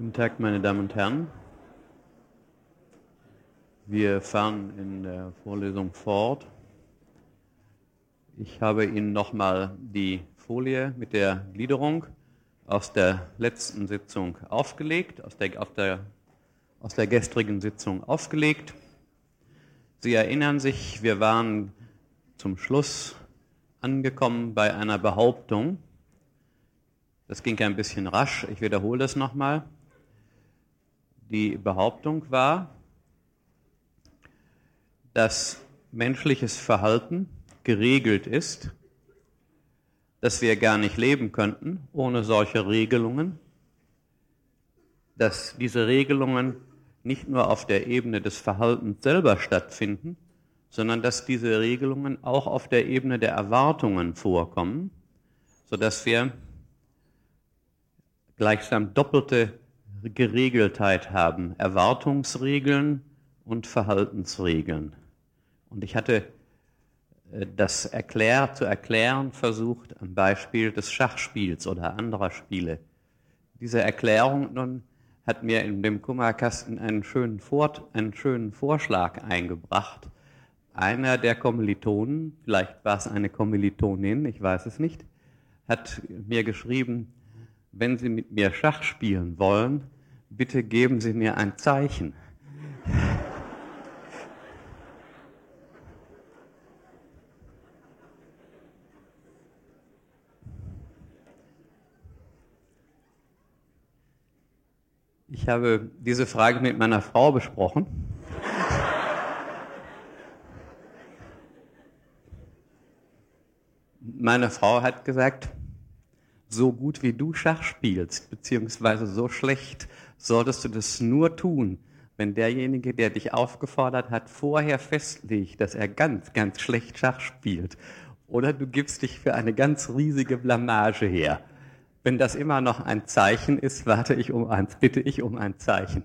[0.00, 1.26] Guten Tag, meine Damen und Herren.
[3.84, 6.46] Wir fahren in der Vorlesung fort.
[8.38, 12.06] Ich habe Ihnen nochmal die Folie mit der Gliederung
[12.66, 16.00] aus der letzten Sitzung aufgelegt, aus der, aus der,
[16.80, 18.72] aus der gestrigen Sitzung aufgelegt.
[19.98, 21.74] Sie erinnern sich, wir waren
[22.38, 23.16] zum Schluss
[23.82, 25.76] angekommen bei einer Behauptung.
[27.28, 29.66] Das ging ein bisschen rasch, ich wiederhole das nochmal.
[31.30, 32.74] Die Behauptung war,
[35.14, 37.28] dass menschliches Verhalten
[37.62, 38.72] geregelt ist,
[40.20, 43.38] dass wir gar nicht leben könnten ohne solche Regelungen,
[45.14, 46.56] dass diese Regelungen
[47.04, 50.16] nicht nur auf der Ebene des Verhaltens selber stattfinden,
[50.68, 54.90] sondern dass diese Regelungen auch auf der Ebene der Erwartungen vorkommen,
[55.66, 56.32] sodass wir
[58.36, 59.59] gleichsam doppelte
[60.02, 63.02] Geregeltheit haben, Erwartungsregeln
[63.44, 64.94] und Verhaltensregeln.
[65.68, 66.24] Und ich hatte
[67.32, 72.78] äh, das erklär, zu erklären versucht am Beispiel des Schachspiels oder anderer Spiele.
[73.60, 74.82] Diese Erklärung nun
[75.26, 80.08] hat mir in dem Kummerkasten einen schönen, Vor einen schönen Vorschlag eingebracht.
[80.72, 85.04] Einer der Kommilitonen, vielleicht war es eine Kommilitonin, ich weiß es nicht,
[85.68, 87.12] hat mir geschrieben,
[87.72, 89.84] wenn Sie mit mir Schach spielen wollen,
[90.30, 92.14] bitte geben Sie mir ein Zeichen.
[105.32, 107.86] Ich habe diese Frage mit meiner Frau besprochen.
[114.00, 115.48] Meine Frau hat gesagt,
[116.48, 119.88] so gut wie du Schach spielst, beziehungsweise so schlecht,
[120.26, 121.78] solltest du das nur tun,
[122.16, 127.78] wenn derjenige, der dich aufgefordert hat, vorher festlegt, dass er ganz, ganz schlecht Schach spielt.
[128.28, 131.40] Oder du gibst dich für eine ganz riesige Blamage her.
[132.02, 135.58] Wenn das immer noch ein Zeichen ist, warte ich um eins, bitte ich um ein
[135.58, 136.02] Zeichen.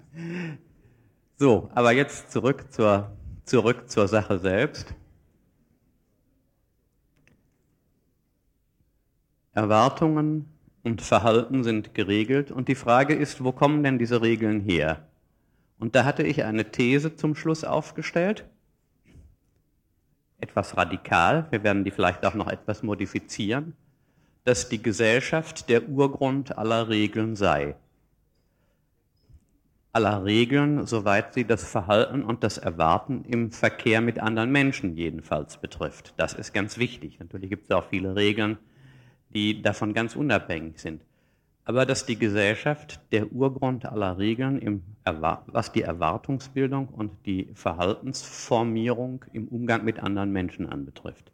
[1.38, 3.12] So, aber jetzt zurück zur,
[3.44, 4.96] zurück zur Sache selbst.
[9.52, 10.55] Erwartungen
[10.86, 15.08] und Verhalten sind geregelt und die Frage ist, wo kommen denn diese Regeln her?
[15.80, 18.46] Und da hatte ich eine These zum Schluss aufgestellt,
[20.40, 23.74] etwas radikal, wir werden die vielleicht auch noch etwas modifizieren,
[24.44, 27.76] dass die Gesellschaft der Urgrund aller Regeln sei.
[29.92, 35.58] Aller Regeln, soweit sie das Verhalten und das Erwarten im Verkehr mit anderen Menschen jedenfalls
[35.58, 36.14] betrifft.
[36.18, 37.18] Das ist ganz wichtig.
[37.20, 38.60] Natürlich gibt es auch viele Regeln,
[39.36, 41.04] die davon ganz unabhängig sind.
[41.66, 44.84] Aber dass die Gesellschaft der Urgrund aller Regeln, im,
[45.48, 51.32] was die Erwartungsbildung und die Verhaltensformierung im Umgang mit anderen Menschen anbetrifft.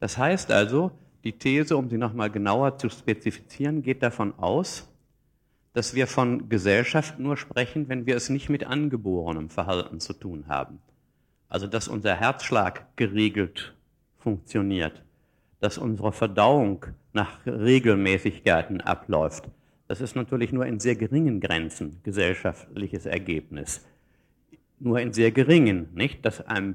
[0.00, 0.92] Das heißt also,
[1.24, 4.88] die These, um sie nochmal genauer zu spezifizieren, geht davon aus,
[5.72, 10.44] dass wir von Gesellschaft nur sprechen, wenn wir es nicht mit angeborenem Verhalten zu tun
[10.46, 10.78] haben.
[11.48, 13.74] Also dass unser Herzschlag geregelt
[14.18, 15.02] funktioniert,
[15.64, 19.48] dass unsere Verdauung nach Regelmäßigkeiten abläuft.
[19.88, 23.82] Das ist natürlich nur in sehr geringen Grenzen gesellschaftliches Ergebnis.
[24.78, 26.22] Nur in sehr geringen, nicht?
[26.26, 26.74] Dass einem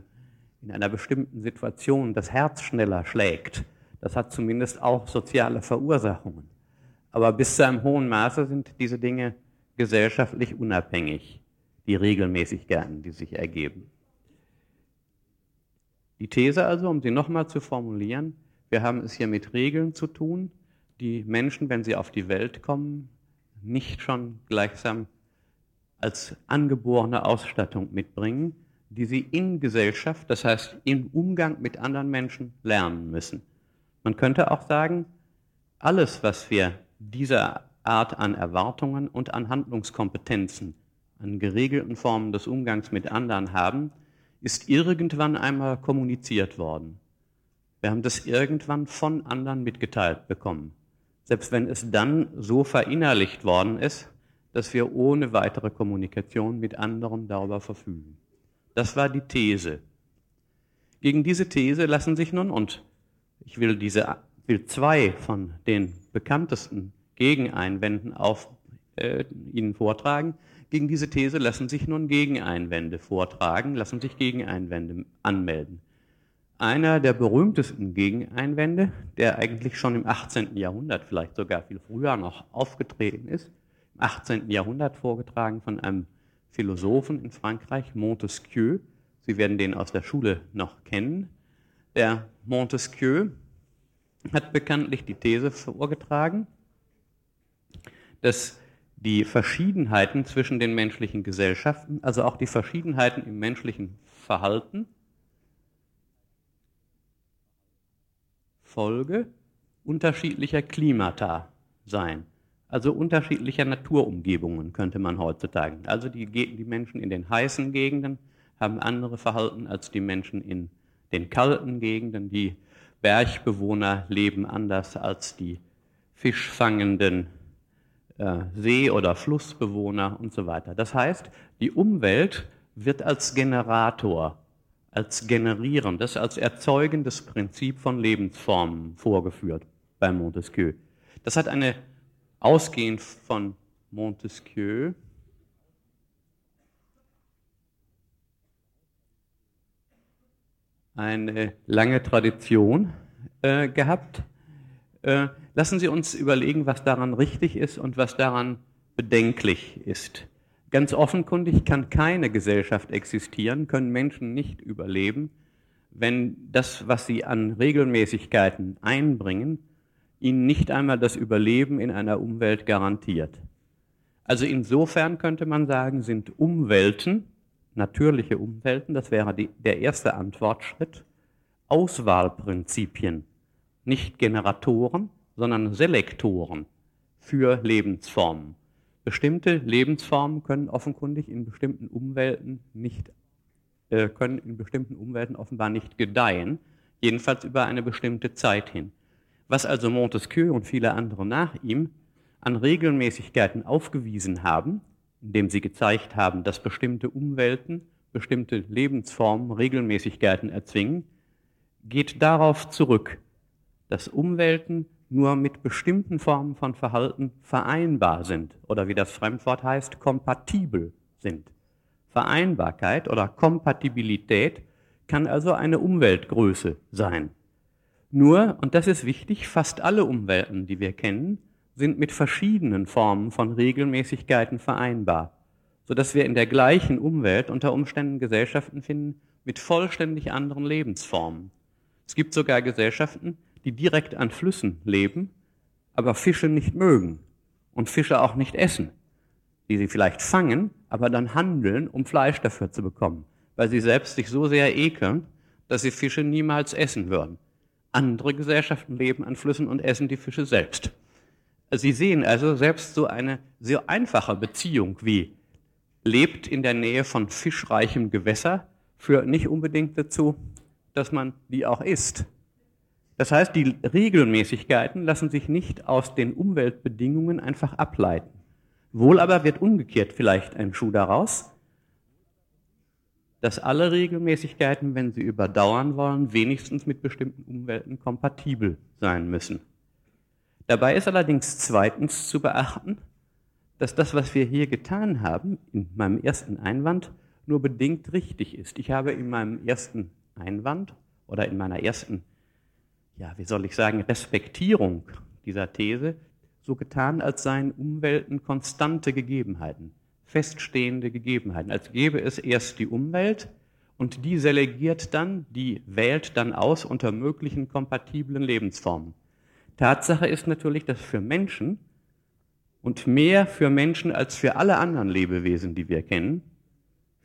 [0.63, 3.63] in einer bestimmten Situation das Herz schneller schlägt.
[4.01, 6.49] Das hat zumindest auch soziale Verursachungen.
[7.11, 9.35] Aber bis zu einem hohen Maße sind diese Dinge
[9.77, 11.39] gesellschaftlich unabhängig,
[11.85, 13.91] die Regelmäßigkeiten, die sich ergeben.
[16.17, 18.33] Die These also, um sie nochmal zu formulieren,
[18.69, 20.51] wir haben es hier mit Regeln zu tun,
[20.99, 23.09] die Menschen, wenn sie auf die Welt kommen,
[23.61, 25.07] nicht schon gleichsam
[25.99, 28.55] als angeborene Ausstattung mitbringen,
[28.89, 33.41] die sie in Gesellschaft, das heißt im Umgang mit anderen Menschen lernen müssen.
[34.03, 35.05] Man könnte auch sagen,
[35.77, 40.73] alles, was wir dieser Art an Erwartungen und an Handlungskompetenzen,
[41.19, 43.91] an geregelten Formen des Umgangs mit anderen haben,
[44.41, 46.99] ist irgendwann einmal kommuniziert worden.
[47.81, 50.73] Wir haben das irgendwann von anderen mitgeteilt bekommen.
[51.23, 54.09] Selbst wenn es dann so verinnerlicht worden ist,
[54.53, 58.17] dass wir ohne weitere Kommunikation mit anderen darüber verfügen.
[58.73, 59.79] Das war die These.
[61.01, 62.83] Gegen diese These lassen sich nun, und
[63.45, 64.17] ich will diese,
[64.47, 68.49] will zwei von den bekanntesten Gegeneinwänden auf
[68.95, 69.23] äh,
[69.53, 70.33] Ihnen vortragen.
[70.69, 75.81] Gegen diese These lassen sich nun Gegeneinwände vortragen, lassen sich Gegeneinwände anmelden.
[76.59, 80.57] Einer der berühmtesten Gegeneinwände, der eigentlich schon im 18.
[80.57, 83.49] Jahrhundert, vielleicht sogar viel früher noch aufgetreten ist,
[83.95, 84.51] im 18.
[84.51, 86.05] Jahrhundert vorgetragen von einem
[86.51, 88.79] Philosophen in Frankreich, Montesquieu.
[89.21, 91.29] Sie werden den aus der Schule noch kennen.
[91.95, 93.29] Der Montesquieu
[94.33, 96.45] hat bekanntlich die These vorgetragen,
[98.19, 98.59] dass
[98.97, 104.89] die Verschiedenheiten zwischen den menschlichen Gesellschaften, also auch die Verschiedenheiten im menschlichen Verhalten,
[108.69, 109.27] Folge
[109.83, 111.47] unterschiedlicher Klimata
[111.85, 112.25] seien.
[112.67, 115.77] Also unterschiedlicher Naturumgebungen könnte man heutzutage.
[115.87, 118.19] Also die, die Menschen in den heißen Gegenden
[118.59, 120.69] haben andere Verhalten als die Menschen in
[121.11, 122.29] den kalten Gegenden.
[122.29, 122.55] Die
[123.01, 125.59] Bergbewohner leben anders als die
[126.13, 127.27] fischfangenden
[128.19, 130.75] äh, See- oder Flussbewohner und so weiter.
[130.75, 134.37] Das heißt, die Umwelt wird als Generator,
[134.91, 139.65] als generierendes, als erzeugendes Prinzip von Lebensformen vorgeführt
[139.99, 140.73] bei Montesquieu.
[141.23, 141.75] Das hat eine,
[142.39, 143.55] ausgehend von
[143.91, 144.93] Montesquieu,
[150.95, 152.93] eine lange Tradition
[153.41, 154.23] äh, gehabt.
[155.01, 158.59] Äh, lassen Sie uns überlegen, was daran richtig ist und was daran
[158.97, 160.27] bedenklich ist.
[160.71, 165.31] Ganz offenkundig kann keine Gesellschaft existieren, können Menschen nicht überleben,
[165.91, 169.59] wenn das, was sie an Regelmäßigkeiten einbringen,
[170.19, 173.39] ihnen nicht einmal das Überleben in einer Umwelt garantiert.
[174.23, 177.25] Also insofern könnte man sagen, sind Umwelten,
[177.73, 181.03] natürliche Umwelten, das wäre die, der erste Antwortschritt,
[181.67, 183.23] Auswahlprinzipien,
[183.85, 186.67] nicht Generatoren, sondern Selektoren
[187.17, 188.58] für Lebensformen.
[189.09, 193.11] Bestimmte Lebensformen können offenkundig in bestimmten Umwelten nicht,
[193.89, 196.59] äh, können in bestimmten Umwelten offenbar nicht gedeihen,
[197.01, 198.91] jedenfalls über eine bestimmte Zeit hin.
[199.47, 201.89] Was also Montesquieu und viele andere nach ihm
[202.39, 204.81] an Regelmäßigkeiten aufgewiesen haben,
[205.23, 207.81] indem sie gezeigt haben, dass bestimmte Umwelten,
[208.11, 211.03] bestimmte Lebensformen Regelmäßigkeiten erzwingen,
[211.83, 213.17] geht darauf zurück,
[213.87, 219.99] dass Umwelten nur mit bestimmten Formen von Verhalten vereinbar sind oder wie das Fremdwort heißt,
[219.99, 221.51] kompatibel sind.
[222.09, 224.61] Vereinbarkeit oder Kompatibilität
[225.07, 227.31] kann also eine Umweltgröße sein.
[228.11, 231.39] Nur, und das ist wichtig, fast alle Umwelten, die wir kennen,
[231.75, 235.37] sind mit verschiedenen Formen von Regelmäßigkeiten vereinbar,
[235.85, 241.51] sodass wir in der gleichen Umwelt unter Umständen Gesellschaften finden mit vollständig anderen Lebensformen.
[242.07, 243.37] Es gibt sogar Gesellschaften,
[243.69, 245.29] die direkt an Flüssen leben,
[245.93, 247.19] aber Fische nicht mögen
[247.71, 248.89] und Fische auch nicht essen,
[249.69, 253.25] die sie vielleicht fangen, aber dann handeln, um Fleisch dafür zu bekommen,
[253.55, 255.27] weil sie selbst sich so sehr ekeln,
[255.67, 257.37] dass sie Fische niemals essen würden.
[257.91, 260.91] Andere Gesellschaften leben an Flüssen und essen die Fische selbst.
[261.69, 265.37] Sie sehen also selbst so eine sehr einfache Beziehung wie
[266.03, 268.67] lebt in der Nähe von fischreichem Gewässer
[268.97, 270.35] führt nicht unbedingt dazu,
[270.93, 272.25] dass man die auch isst.
[273.19, 278.29] Das heißt, die Regelmäßigkeiten lassen sich nicht aus den Umweltbedingungen einfach ableiten.
[278.93, 281.51] Wohl aber wird umgekehrt vielleicht ein Schuh daraus,
[283.41, 289.59] dass alle Regelmäßigkeiten, wenn sie überdauern wollen, wenigstens mit bestimmten Umwelten kompatibel sein müssen.
[290.67, 292.99] Dabei ist allerdings zweitens zu beachten,
[293.79, 297.11] dass das, was wir hier getan haben, in meinem ersten Einwand,
[297.47, 298.79] nur bedingt richtig ist.
[298.79, 300.93] Ich habe in meinem ersten Einwand
[301.27, 302.23] oder in meiner ersten
[303.19, 305.03] ja, wie soll ich sagen, Respektierung
[305.45, 306.15] dieser These
[306.61, 309.91] so getan, als seien Umwelten konstante Gegebenheiten,
[310.25, 313.49] feststehende Gegebenheiten, als gäbe es erst die Umwelt
[313.97, 319.13] und die selegiert dann, die wählt dann aus unter möglichen kompatiblen Lebensformen.
[319.75, 321.79] Tatsache ist natürlich, dass für Menschen
[322.81, 326.41] und mehr für Menschen als für alle anderen Lebewesen, die wir kennen,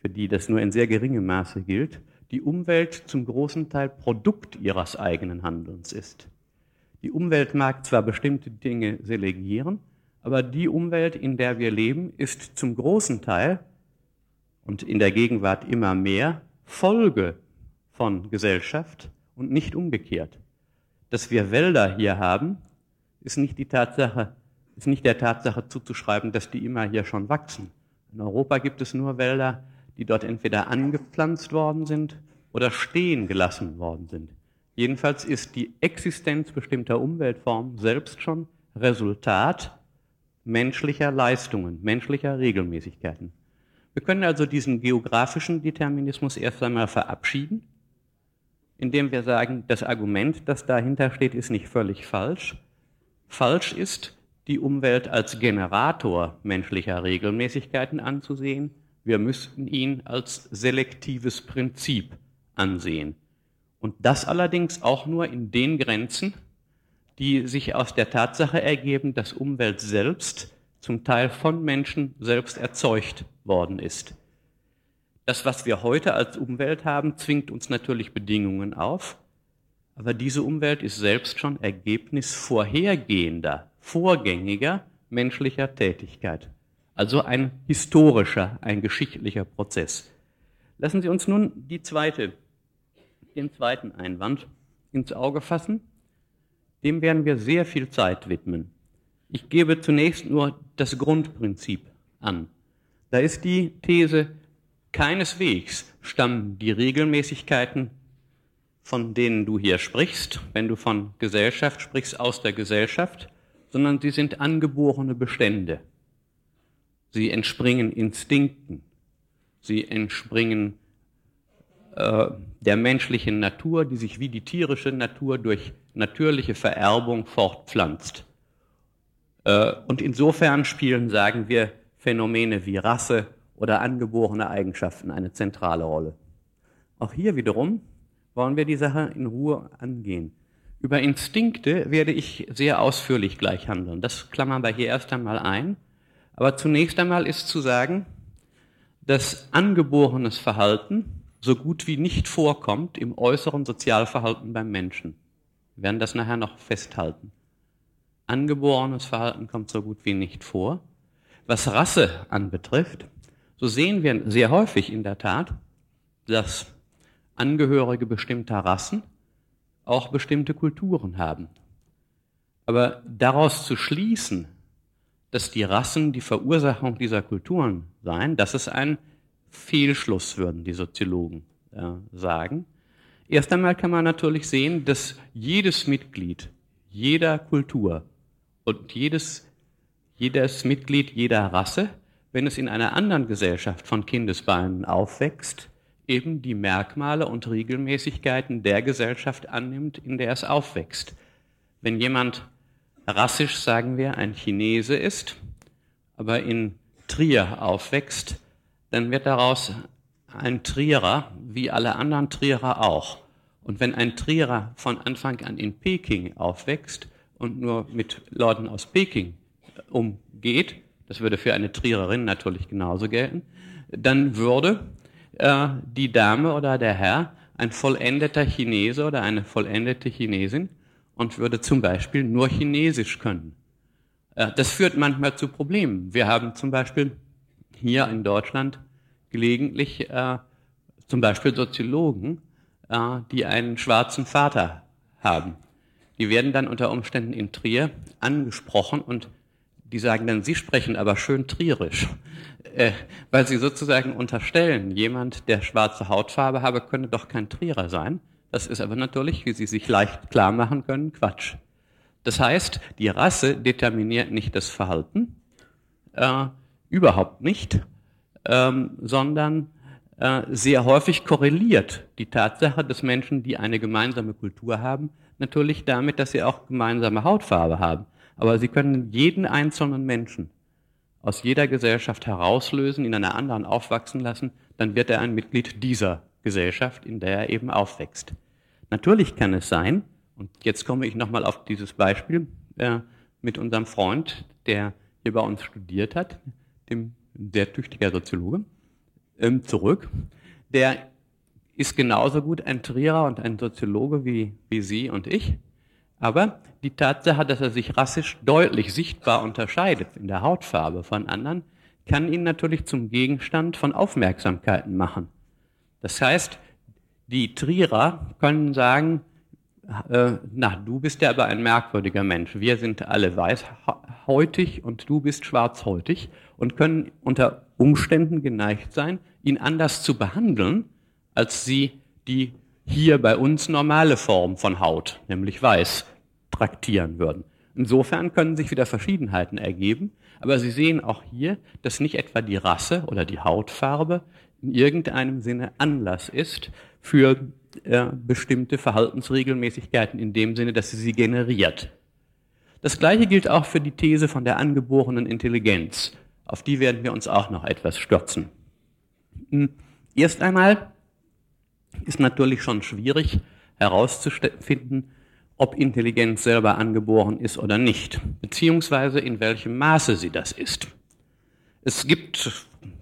[0.00, 2.00] für die das nur in sehr geringem Maße gilt,
[2.30, 6.28] die Umwelt zum großen Teil Produkt ihres eigenen Handelns ist.
[7.02, 9.80] Die Umwelt mag zwar bestimmte Dinge selegieren,
[10.22, 13.60] aber die Umwelt, in der wir leben, ist zum großen Teil
[14.64, 17.36] und in der Gegenwart immer mehr Folge
[17.92, 20.38] von Gesellschaft und nicht umgekehrt.
[21.10, 22.56] Dass wir Wälder hier haben,
[23.20, 24.34] ist nicht die Tatsache,
[24.76, 27.70] ist nicht der Tatsache zuzuschreiben, dass die immer hier schon wachsen.
[28.12, 29.62] In Europa gibt es nur Wälder,
[29.96, 32.18] die dort entweder angepflanzt worden sind
[32.52, 34.30] oder stehen gelassen worden sind.
[34.74, 39.78] Jedenfalls ist die Existenz bestimmter Umweltformen selbst schon Resultat
[40.44, 43.32] menschlicher Leistungen, menschlicher Regelmäßigkeiten.
[43.94, 47.62] Wir können also diesen geografischen Determinismus erst einmal verabschieden,
[48.76, 52.56] indem wir sagen, das Argument, das dahinter steht, ist nicht völlig falsch.
[53.28, 58.72] Falsch ist, die Umwelt als Generator menschlicher Regelmäßigkeiten anzusehen,
[59.04, 62.16] wir müssten ihn als selektives Prinzip
[62.54, 63.14] ansehen.
[63.80, 66.34] Und das allerdings auch nur in den Grenzen,
[67.18, 73.24] die sich aus der Tatsache ergeben, dass Umwelt selbst zum Teil von Menschen selbst erzeugt
[73.44, 74.14] worden ist.
[75.26, 79.18] Das, was wir heute als Umwelt haben, zwingt uns natürlich Bedingungen auf,
[79.96, 86.50] aber diese Umwelt ist selbst schon Ergebnis vorhergehender, vorgängiger menschlicher Tätigkeit.
[86.94, 90.10] Also ein historischer, ein geschichtlicher Prozess.
[90.78, 92.32] Lassen Sie uns nun die zweite,
[93.34, 94.46] den zweiten Einwand
[94.92, 95.80] ins Auge fassen.
[96.84, 98.70] Dem werden wir sehr viel Zeit widmen.
[99.28, 102.48] Ich gebe zunächst nur das Grundprinzip an.
[103.10, 104.30] Da ist die These,
[104.92, 107.90] keineswegs stammen die Regelmäßigkeiten,
[108.82, 113.28] von denen du hier sprichst, wenn du von Gesellschaft sprichst, aus der Gesellschaft,
[113.70, 115.80] sondern sie sind angeborene Bestände.
[117.14, 118.82] Sie entspringen Instinkten.
[119.60, 120.74] Sie entspringen
[121.94, 122.26] äh,
[122.60, 128.24] der menschlichen Natur, die sich wie die tierische Natur durch natürliche Vererbung fortpflanzt.
[129.44, 136.14] Äh, und insofern spielen, sagen wir, Phänomene wie Rasse oder angeborene Eigenschaften eine zentrale Rolle.
[136.98, 137.80] Auch hier wiederum
[138.34, 140.32] wollen wir die Sache in Ruhe angehen.
[140.80, 144.00] Über Instinkte werde ich sehr ausführlich gleich handeln.
[144.00, 145.76] Das klammern wir hier erst einmal ein.
[146.36, 148.06] Aber zunächst einmal ist zu sagen,
[149.02, 155.14] dass angeborenes Verhalten so gut wie nicht vorkommt im äußeren Sozialverhalten beim Menschen.
[155.76, 157.32] Wir werden das nachher noch festhalten.
[158.26, 160.80] Angeborenes Verhalten kommt so gut wie nicht vor.
[161.46, 163.06] Was Rasse anbetrifft,
[163.58, 165.52] so sehen wir sehr häufig in der Tat,
[166.26, 166.72] dass
[167.36, 169.02] Angehörige bestimmter Rassen
[169.84, 171.48] auch bestimmte Kulturen haben.
[172.64, 174.48] Aber daraus zu schließen,
[175.34, 178.98] dass die Rassen die Verursachung dieser Kulturen seien, das ist ein
[179.50, 182.66] Fehlschluss, würden die Soziologen äh, sagen.
[183.28, 186.50] Erst einmal kann man natürlich sehen, dass jedes Mitglied
[186.88, 188.04] jeder Kultur
[188.62, 189.50] und jedes,
[190.14, 191.90] jedes Mitglied jeder Rasse,
[192.30, 195.68] wenn es in einer anderen Gesellschaft von Kindesbeinen aufwächst,
[196.06, 201.16] eben die Merkmale und Regelmäßigkeiten der Gesellschaft annimmt, in der es aufwächst.
[201.80, 202.46] Wenn jemand
[203.06, 205.36] rassisch, sagen wir, ein Chinese ist,
[206.16, 208.40] aber in Trier aufwächst,
[208.90, 209.74] dann wird daraus
[210.32, 213.18] ein Trierer, wie alle anderen Trierer auch.
[213.62, 217.08] Und wenn ein Trierer von Anfang an in Peking aufwächst
[217.38, 219.34] und nur mit Leuten aus Peking
[219.90, 220.76] umgeht,
[221.08, 223.42] das würde für eine Triererin natürlich genauso gelten,
[223.88, 224.86] dann würde
[225.38, 230.68] äh, die Dame oder der Herr ein vollendeter Chinese oder eine vollendete Chinesin
[231.14, 233.54] und würde zum Beispiel nur Chinesisch können.
[234.34, 236.12] Äh, das führt manchmal zu Problemen.
[236.12, 237.16] Wir haben zum Beispiel
[237.76, 238.80] hier in Deutschland
[239.30, 240.38] gelegentlich äh,
[241.08, 242.40] zum Beispiel Soziologen,
[242.88, 244.82] äh, die einen schwarzen Vater
[245.18, 245.56] haben.
[246.18, 247.90] Die werden dann unter Umständen in Trier
[248.20, 249.28] angesprochen und
[249.84, 252.08] die sagen dann, sie sprechen aber schön trierisch,
[252.74, 252.92] äh,
[253.30, 258.20] weil sie sozusagen unterstellen, jemand, der schwarze Hautfarbe habe, könne doch kein Trierer sein.
[258.54, 261.56] Das ist aber natürlich, wie Sie sich leicht klar machen können, Quatsch.
[262.22, 265.34] Das heißt, die Rasse determiniert nicht das Verhalten,
[266.12, 266.46] äh,
[266.88, 267.80] überhaupt nicht,
[268.44, 269.70] ähm, sondern
[270.18, 276.20] äh, sehr häufig korreliert die Tatsache, dass Menschen, die eine gemeinsame Kultur haben, natürlich damit,
[276.20, 278.06] dass sie auch gemeinsame Hautfarbe haben.
[278.36, 280.50] Aber sie können jeden einzelnen Menschen
[281.22, 286.22] aus jeder Gesellschaft herauslösen, in einer anderen aufwachsen lassen, dann wird er ein Mitglied dieser
[286.44, 288.34] Gesellschaft, in der er eben aufwächst.
[288.94, 290.04] Natürlich kann es sein,
[290.36, 292.46] und jetzt komme ich nochmal auf dieses Beispiel
[292.76, 293.00] äh,
[293.42, 294.92] mit unserem Freund, der
[295.24, 296.38] hier bei uns studiert hat,
[296.88, 297.12] dem
[297.52, 298.60] sehr tüchtiger Soziologe,
[299.40, 300.08] ähm, zurück.
[300.68, 301.08] Der
[301.74, 305.58] ist genauso gut ein Trierer und ein Soziologe wie, wie Sie und ich.
[306.20, 311.64] Aber die Tatsache, dass er sich rassisch deutlich sichtbar unterscheidet in der Hautfarbe von anderen,
[312.06, 315.26] kann ihn natürlich zum Gegenstand von Aufmerksamkeiten machen.
[316.00, 316.60] Das heißt,
[317.26, 319.22] die Trierer können sagen,
[320.08, 322.54] äh, na, du bist ja aber ein merkwürdiger Mensch.
[322.54, 329.58] Wir sind alle weißhäutig und du bist schwarzhäutig und können unter Umständen geneigt sein, ihn
[329.58, 330.86] anders zu behandeln,
[331.34, 332.54] als sie die
[332.86, 336.06] hier bei uns normale Form von Haut, nämlich weiß,
[336.50, 337.44] traktieren würden.
[337.74, 342.56] Insofern können sich wieder Verschiedenheiten ergeben, aber Sie sehen auch hier, dass nicht etwa die
[342.56, 344.22] Rasse oder die Hautfarbe
[344.62, 346.70] in irgendeinem Sinne Anlass ist
[347.04, 347.36] für
[347.84, 351.92] äh, bestimmte Verhaltensregelmäßigkeiten in dem Sinne, dass sie sie generiert.
[352.80, 356.16] Das Gleiche gilt auch für die These von der angeborenen Intelligenz.
[356.46, 358.48] Auf die werden wir uns auch noch etwas stürzen.
[359.50, 359.68] Hm,
[360.14, 360.92] erst einmal
[362.06, 363.38] ist natürlich schon schwierig
[363.76, 365.10] herauszufinden,
[365.58, 370.88] ob Intelligenz selber angeboren ist oder nicht, beziehungsweise in welchem Maße sie das ist.
[371.82, 372.50] Es gibt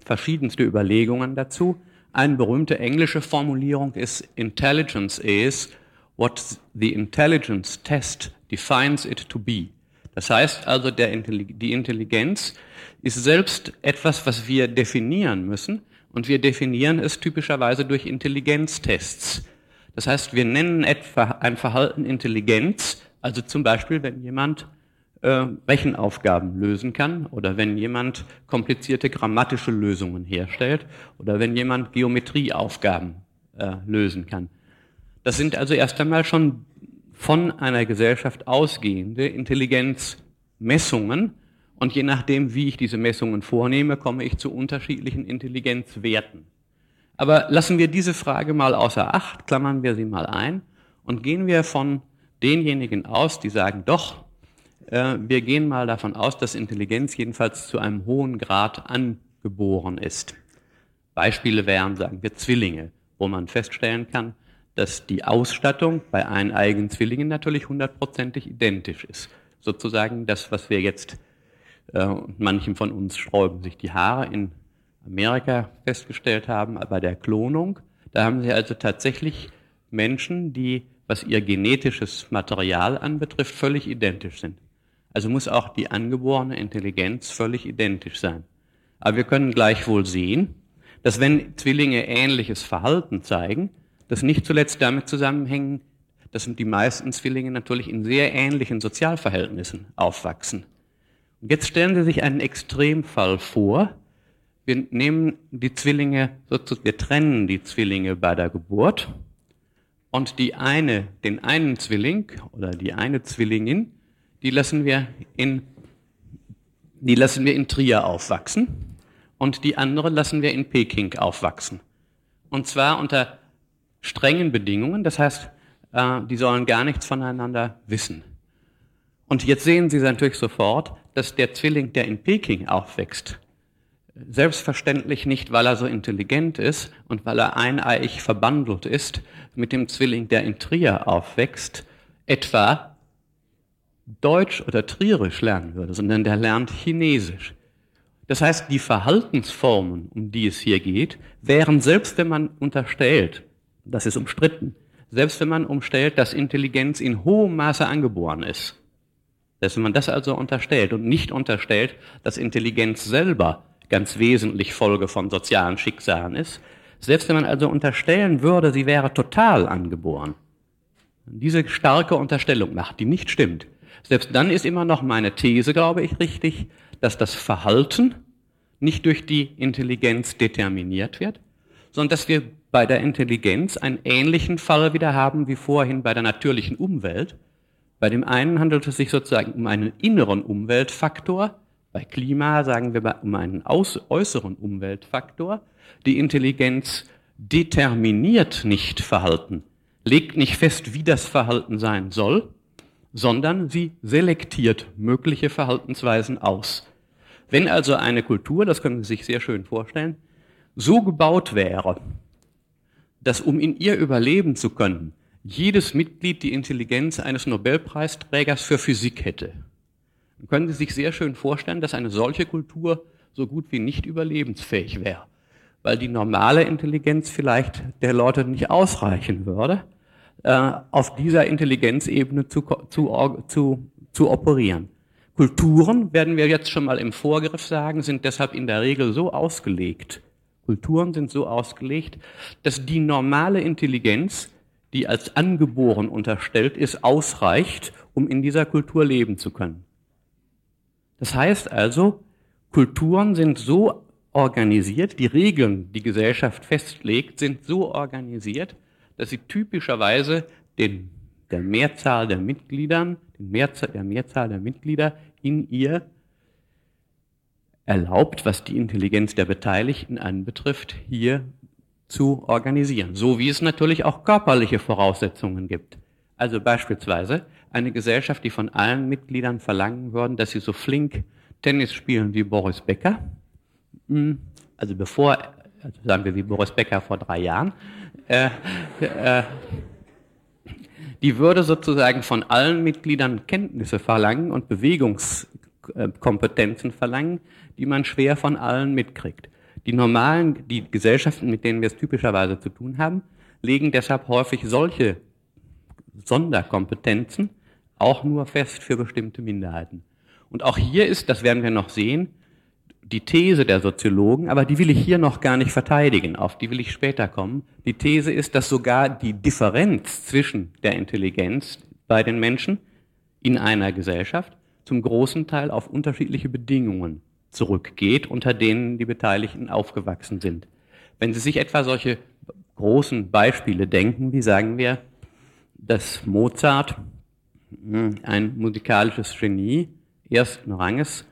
[0.03, 1.79] verschiedenste Überlegungen dazu.
[2.13, 5.71] Eine berühmte englische Formulierung ist Intelligence is
[6.15, 9.69] what the intelligence test defines it to be.
[10.13, 12.53] Das heißt also, der, die Intelligenz
[13.01, 19.43] ist selbst etwas, was wir definieren müssen, und wir definieren es typischerweise durch Intelligenztests.
[19.95, 24.67] Das heißt, wir nennen etwa ein Verhalten Intelligenz, also zum Beispiel, wenn jemand
[25.23, 30.85] äh, Rechenaufgaben lösen kann oder wenn jemand komplizierte grammatische Lösungen herstellt
[31.17, 33.15] oder wenn jemand Geometrieaufgaben
[33.57, 34.49] äh, lösen kann.
[35.23, 36.65] Das sind also erst einmal schon
[37.13, 41.35] von einer Gesellschaft ausgehende Intelligenzmessungen
[41.77, 46.47] und je nachdem, wie ich diese Messungen vornehme, komme ich zu unterschiedlichen Intelligenzwerten.
[47.15, 50.63] Aber lassen wir diese Frage mal außer Acht, klammern wir sie mal ein
[51.05, 52.01] und gehen wir von
[52.41, 54.23] denjenigen aus, die sagen, doch,
[54.93, 60.35] wir gehen mal davon aus, dass Intelligenz jedenfalls zu einem hohen Grad angeboren ist.
[61.15, 64.35] Beispiele wären, sagen wir, Zwillinge, wo man feststellen kann,
[64.75, 69.29] dass die Ausstattung bei eineigen Zwillingen natürlich hundertprozentig identisch ist.
[69.61, 71.17] Sozusagen das, was wir jetzt,
[71.93, 74.51] äh, manchen von uns sträuben sich die Haare in
[75.05, 77.79] Amerika festgestellt haben, bei der Klonung.
[78.11, 79.49] Da haben sie also tatsächlich
[79.89, 84.57] Menschen, die, was ihr genetisches Material anbetrifft, völlig identisch sind.
[85.13, 88.43] Also muss auch die angeborene Intelligenz völlig identisch sein.
[88.99, 90.55] Aber wir können gleichwohl sehen,
[91.03, 93.69] dass wenn Zwillinge ähnliches Verhalten zeigen,
[94.07, 95.81] das nicht zuletzt damit zusammenhängen,
[96.31, 100.65] dass die meisten Zwillinge natürlich in sehr ähnlichen Sozialverhältnissen aufwachsen.
[101.41, 103.93] Und jetzt stellen Sie sich einen Extremfall vor.
[104.65, 109.13] Wir nehmen die Zwillinge, wir trennen die Zwillinge bei der Geburt
[110.09, 113.91] und die eine, den einen Zwilling oder die eine Zwillingin
[114.43, 115.63] die lassen wir in,
[116.99, 118.97] die lassen wir in Trier aufwachsen
[119.37, 121.79] und die andere lassen wir in Peking aufwachsen.
[122.49, 123.39] Und zwar unter
[124.01, 125.49] strengen Bedingungen, das heißt,
[125.93, 128.23] äh, die sollen gar nichts voneinander wissen.
[129.27, 133.39] Und jetzt sehen Sie natürlich sofort, dass der Zwilling, der in Peking aufwächst,
[134.15, 139.21] selbstverständlich nicht, weil er so intelligent ist und weil er eineich verbandelt ist
[139.55, 141.85] mit dem Zwilling, der in Trier aufwächst,
[142.27, 142.92] etwa
[144.05, 147.53] Deutsch oder Trierisch lernen würde, sondern der lernt Chinesisch.
[148.27, 153.43] Das heißt, die Verhaltensformen, um die es hier geht, wären selbst wenn man unterstellt,
[153.85, 154.75] das ist umstritten,
[155.11, 158.79] selbst wenn man umstellt, dass Intelligenz in hohem Maße angeboren ist,
[159.59, 165.07] dass wenn man das also unterstellt und nicht unterstellt, dass Intelligenz selber ganz wesentlich Folge
[165.07, 166.61] von sozialen Schicksalen ist,
[166.99, 170.35] selbst wenn man also unterstellen würde, sie wäre total angeboren,
[171.25, 173.67] diese starke Unterstellung macht, die nicht stimmt,
[174.03, 176.67] selbst dann ist immer noch meine These, glaube ich, richtig,
[177.01, 178.15] dass das Verhalten
[178.79, 181.39] nicht durch die Intelligenz determiniert wird,
[181.91, 186.23] sondern dass wir bei der Intelligenz einen ähnlichen Fall wieder haben wie vorhin bei der
[186.23, 187.35] natürlichen Umwelt.
[187.99, 191.55] Bei dem einen handelt es sich sozusagen um einen inneren Umweltfaktor,
[191.93, 195.61] bei Klima sagen wir um einen äußeren Umweltfaktor.
[196.07, 197.05] Die Intelligenz
[197.37, 199.63] determiniert nicht Verhalten,
[200.03, 202.49] legt nicht fest, wie das Verhalten sein soll,
[203.13, 206.87] sondern sie selektiert mögliche Verhaltensweisen aus.
[207.49, 210.15] Wenn also eine Kultur, das können Sie sich sehr schön vorstellen,
[210.75, 212.01] so gebaut wäre,
[213.21, 219.23] dass um in ihr überleben zu können, jedes Mitglied die Intelligenz eines Nobelpreisträgers für Physik
[219.23, 219.53] hätte,
[220.39, 224.07] dann können Sie sich sehr schön vorstellen, dass eine solche Kultur so gut wie nicht
[224.07, 225.25] überlebensfähig wäre,
[225.83, 229.83] weil die normale Intelligenz vielleicht der Leute nicht ausreichen würde
[230.43, 234.89] äh, auf dieser Intelligenzebene zu, zu, zu, zu operieren.
[235.35, 239.33] Kulturen, werden wir jetzt schon mal im Vorgriff sagen, sind deshalb in der Regel so
[239.33, 240.21] ausgelegt,
[240.65, 242.17] Kulturen sind so ausgelegt,
[242.63, 244.49] dass die normale Intelligenz,
[244.93, 249.83] die als angeboren unterstellt ist, ausreicht, um in dieser Kultur leben zu können.
[251.19, 252.23] Das heißt also,
[252.71, 258.75] Kulturen sind so organisiert, die Regeln, die Gesellschaft festlegt, sind so organisiert,
[259.17, 260.45] dass sie typischerweise
[260.77, 261.09] den,
[261.51, 266.05] der Mehrzahl der Mitgliedern, den Mehrzahl, der Mehrzahl der Mitglieder in ihr
[267.85, 271.43] erlaubt, was die Intelligenz der Beteiligten anbetrifft, hier
[272.07, 273.15] zu organisieren.
[273.15, 275.97] So wie es natürlich auch körperliche Voraussetzungen gibt.
[276.37, 281.23] Also beispielsweise eine Gesellschaft, die von allen Mitgliedern verlangen würden, dass sie so flink
[281.61, 283.19] Tennis spielen wie Boris Becker.
[284.07, 284.39] Hm,
[284.77, 285.37] also bevor,
[285.81, 287.73] also sagen wir wie Boris Becker vor drei Jahren,
[288.27, 288.49] äh,
[289.01, 289.43] äh,
[291.21, 297.39] die würde sozusagen von allen Mitgliedern Kenntnisse verlangen und Bewegungskompetenzen verlangen,
[297.77, 299.49] die man schwer von allen mitkriegt.
[299.85, 303.21] Die normalen, die Gesellschaften, mit denen wir es typischerweise zu tun haben,
[303.61, 305.17] legen deshalb häufig solche
[306.23, 307.49] Sonderkompetenzen
[307.97, 310.03] auch nur fest für bestimmte Minderheiten.
[310.49, 312.33] Und auch hier ist, das werden wir noch sehen,
[313.11, 316.69] die These der Soziologen, aber die will ich hier noch gar nicht verteidigen, auf die
[316.69, 317.63] will ich später kommen.
[317.85, 322.79] Die These ist, dass sogar die Differenz zwischen der Intelligenz bei den Menschen
[323.41, 330.41] in einer Gesellschaft zum großen Teil auf unterschiedliche Bedingungen zurückgeht, unter denen die Beteiligten aufgewachsen
[330.41, 330.67] sind.
[331.19, 332.17] Wenn Sie sich etwa solche
[332.75, 334.99] großen Beispiele denken, wie sagen wir,
[335.75, 336.95] dass Mozart,
[337.69, 339.89] hm, ein musikalisches Genie
[340.29, 341.25] ersten Ranges,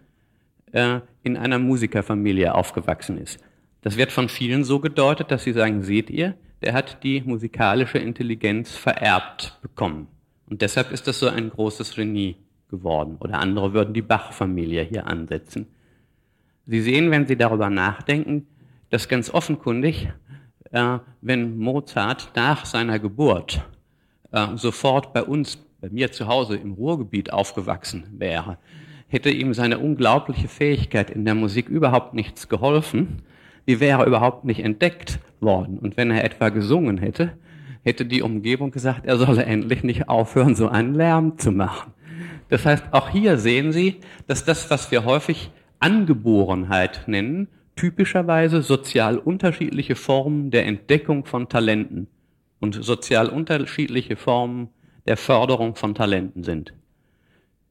[0.72, 3.40] äh, in einer Musikerfamilie aufgewachsen ist.
[3.82, 7.98] Das wird von vielen so gedeutet, dass sie sagen, seht ihr, der hat die musikalische
[7.98, 10.08] Intelligenz vererbt bekommen.
[10.48, 12.36] Und deshalb ist das so ein großes Genie
[12.70, 13.18] geworden.
[13.20, 15.68] Oder andere würden die Bach-Familie hier ansetzen.
[16.66, 18.48] Sie sehen, wenn Sie darüber nachdenken,
[18.90, 20.10] dass ganz offenkundig,
[20.72, 23.62] äh, wenn Mozart nach seiner Geburt
[24.32, 28.58] äh, sofort bei uns, bei mir zu Hause im Ruhrgebiet aufgewachsen wäre,
[29.12, 33.24] hätte ihm seine unglaubliche Fähigkeit in der Musik überhaupt nichts geholfen.
[33.68, 35.78] Die wäre überhaupt nicht entdeckt worden.
[35.78, 37.34] Und wenn er etwa gesungen hätte,
[37.84, 41.92] hätte die Umgebung gesagt, er solle endlich nicht aufhören, so einen Lärm zu machen.
[42.48, 43.98] Das heißt, auch hier sehen Sie,
[44.28, 52.08] dass das, was wir häufig Angeborenheit nennen, typischerweise sozial unterschiedliche Formen der Entdeckung von Talenten
[52.62, 54.70] und sozial unterschiedliche Formen
[55.06, 56.74] der Förderung von Talenten sind.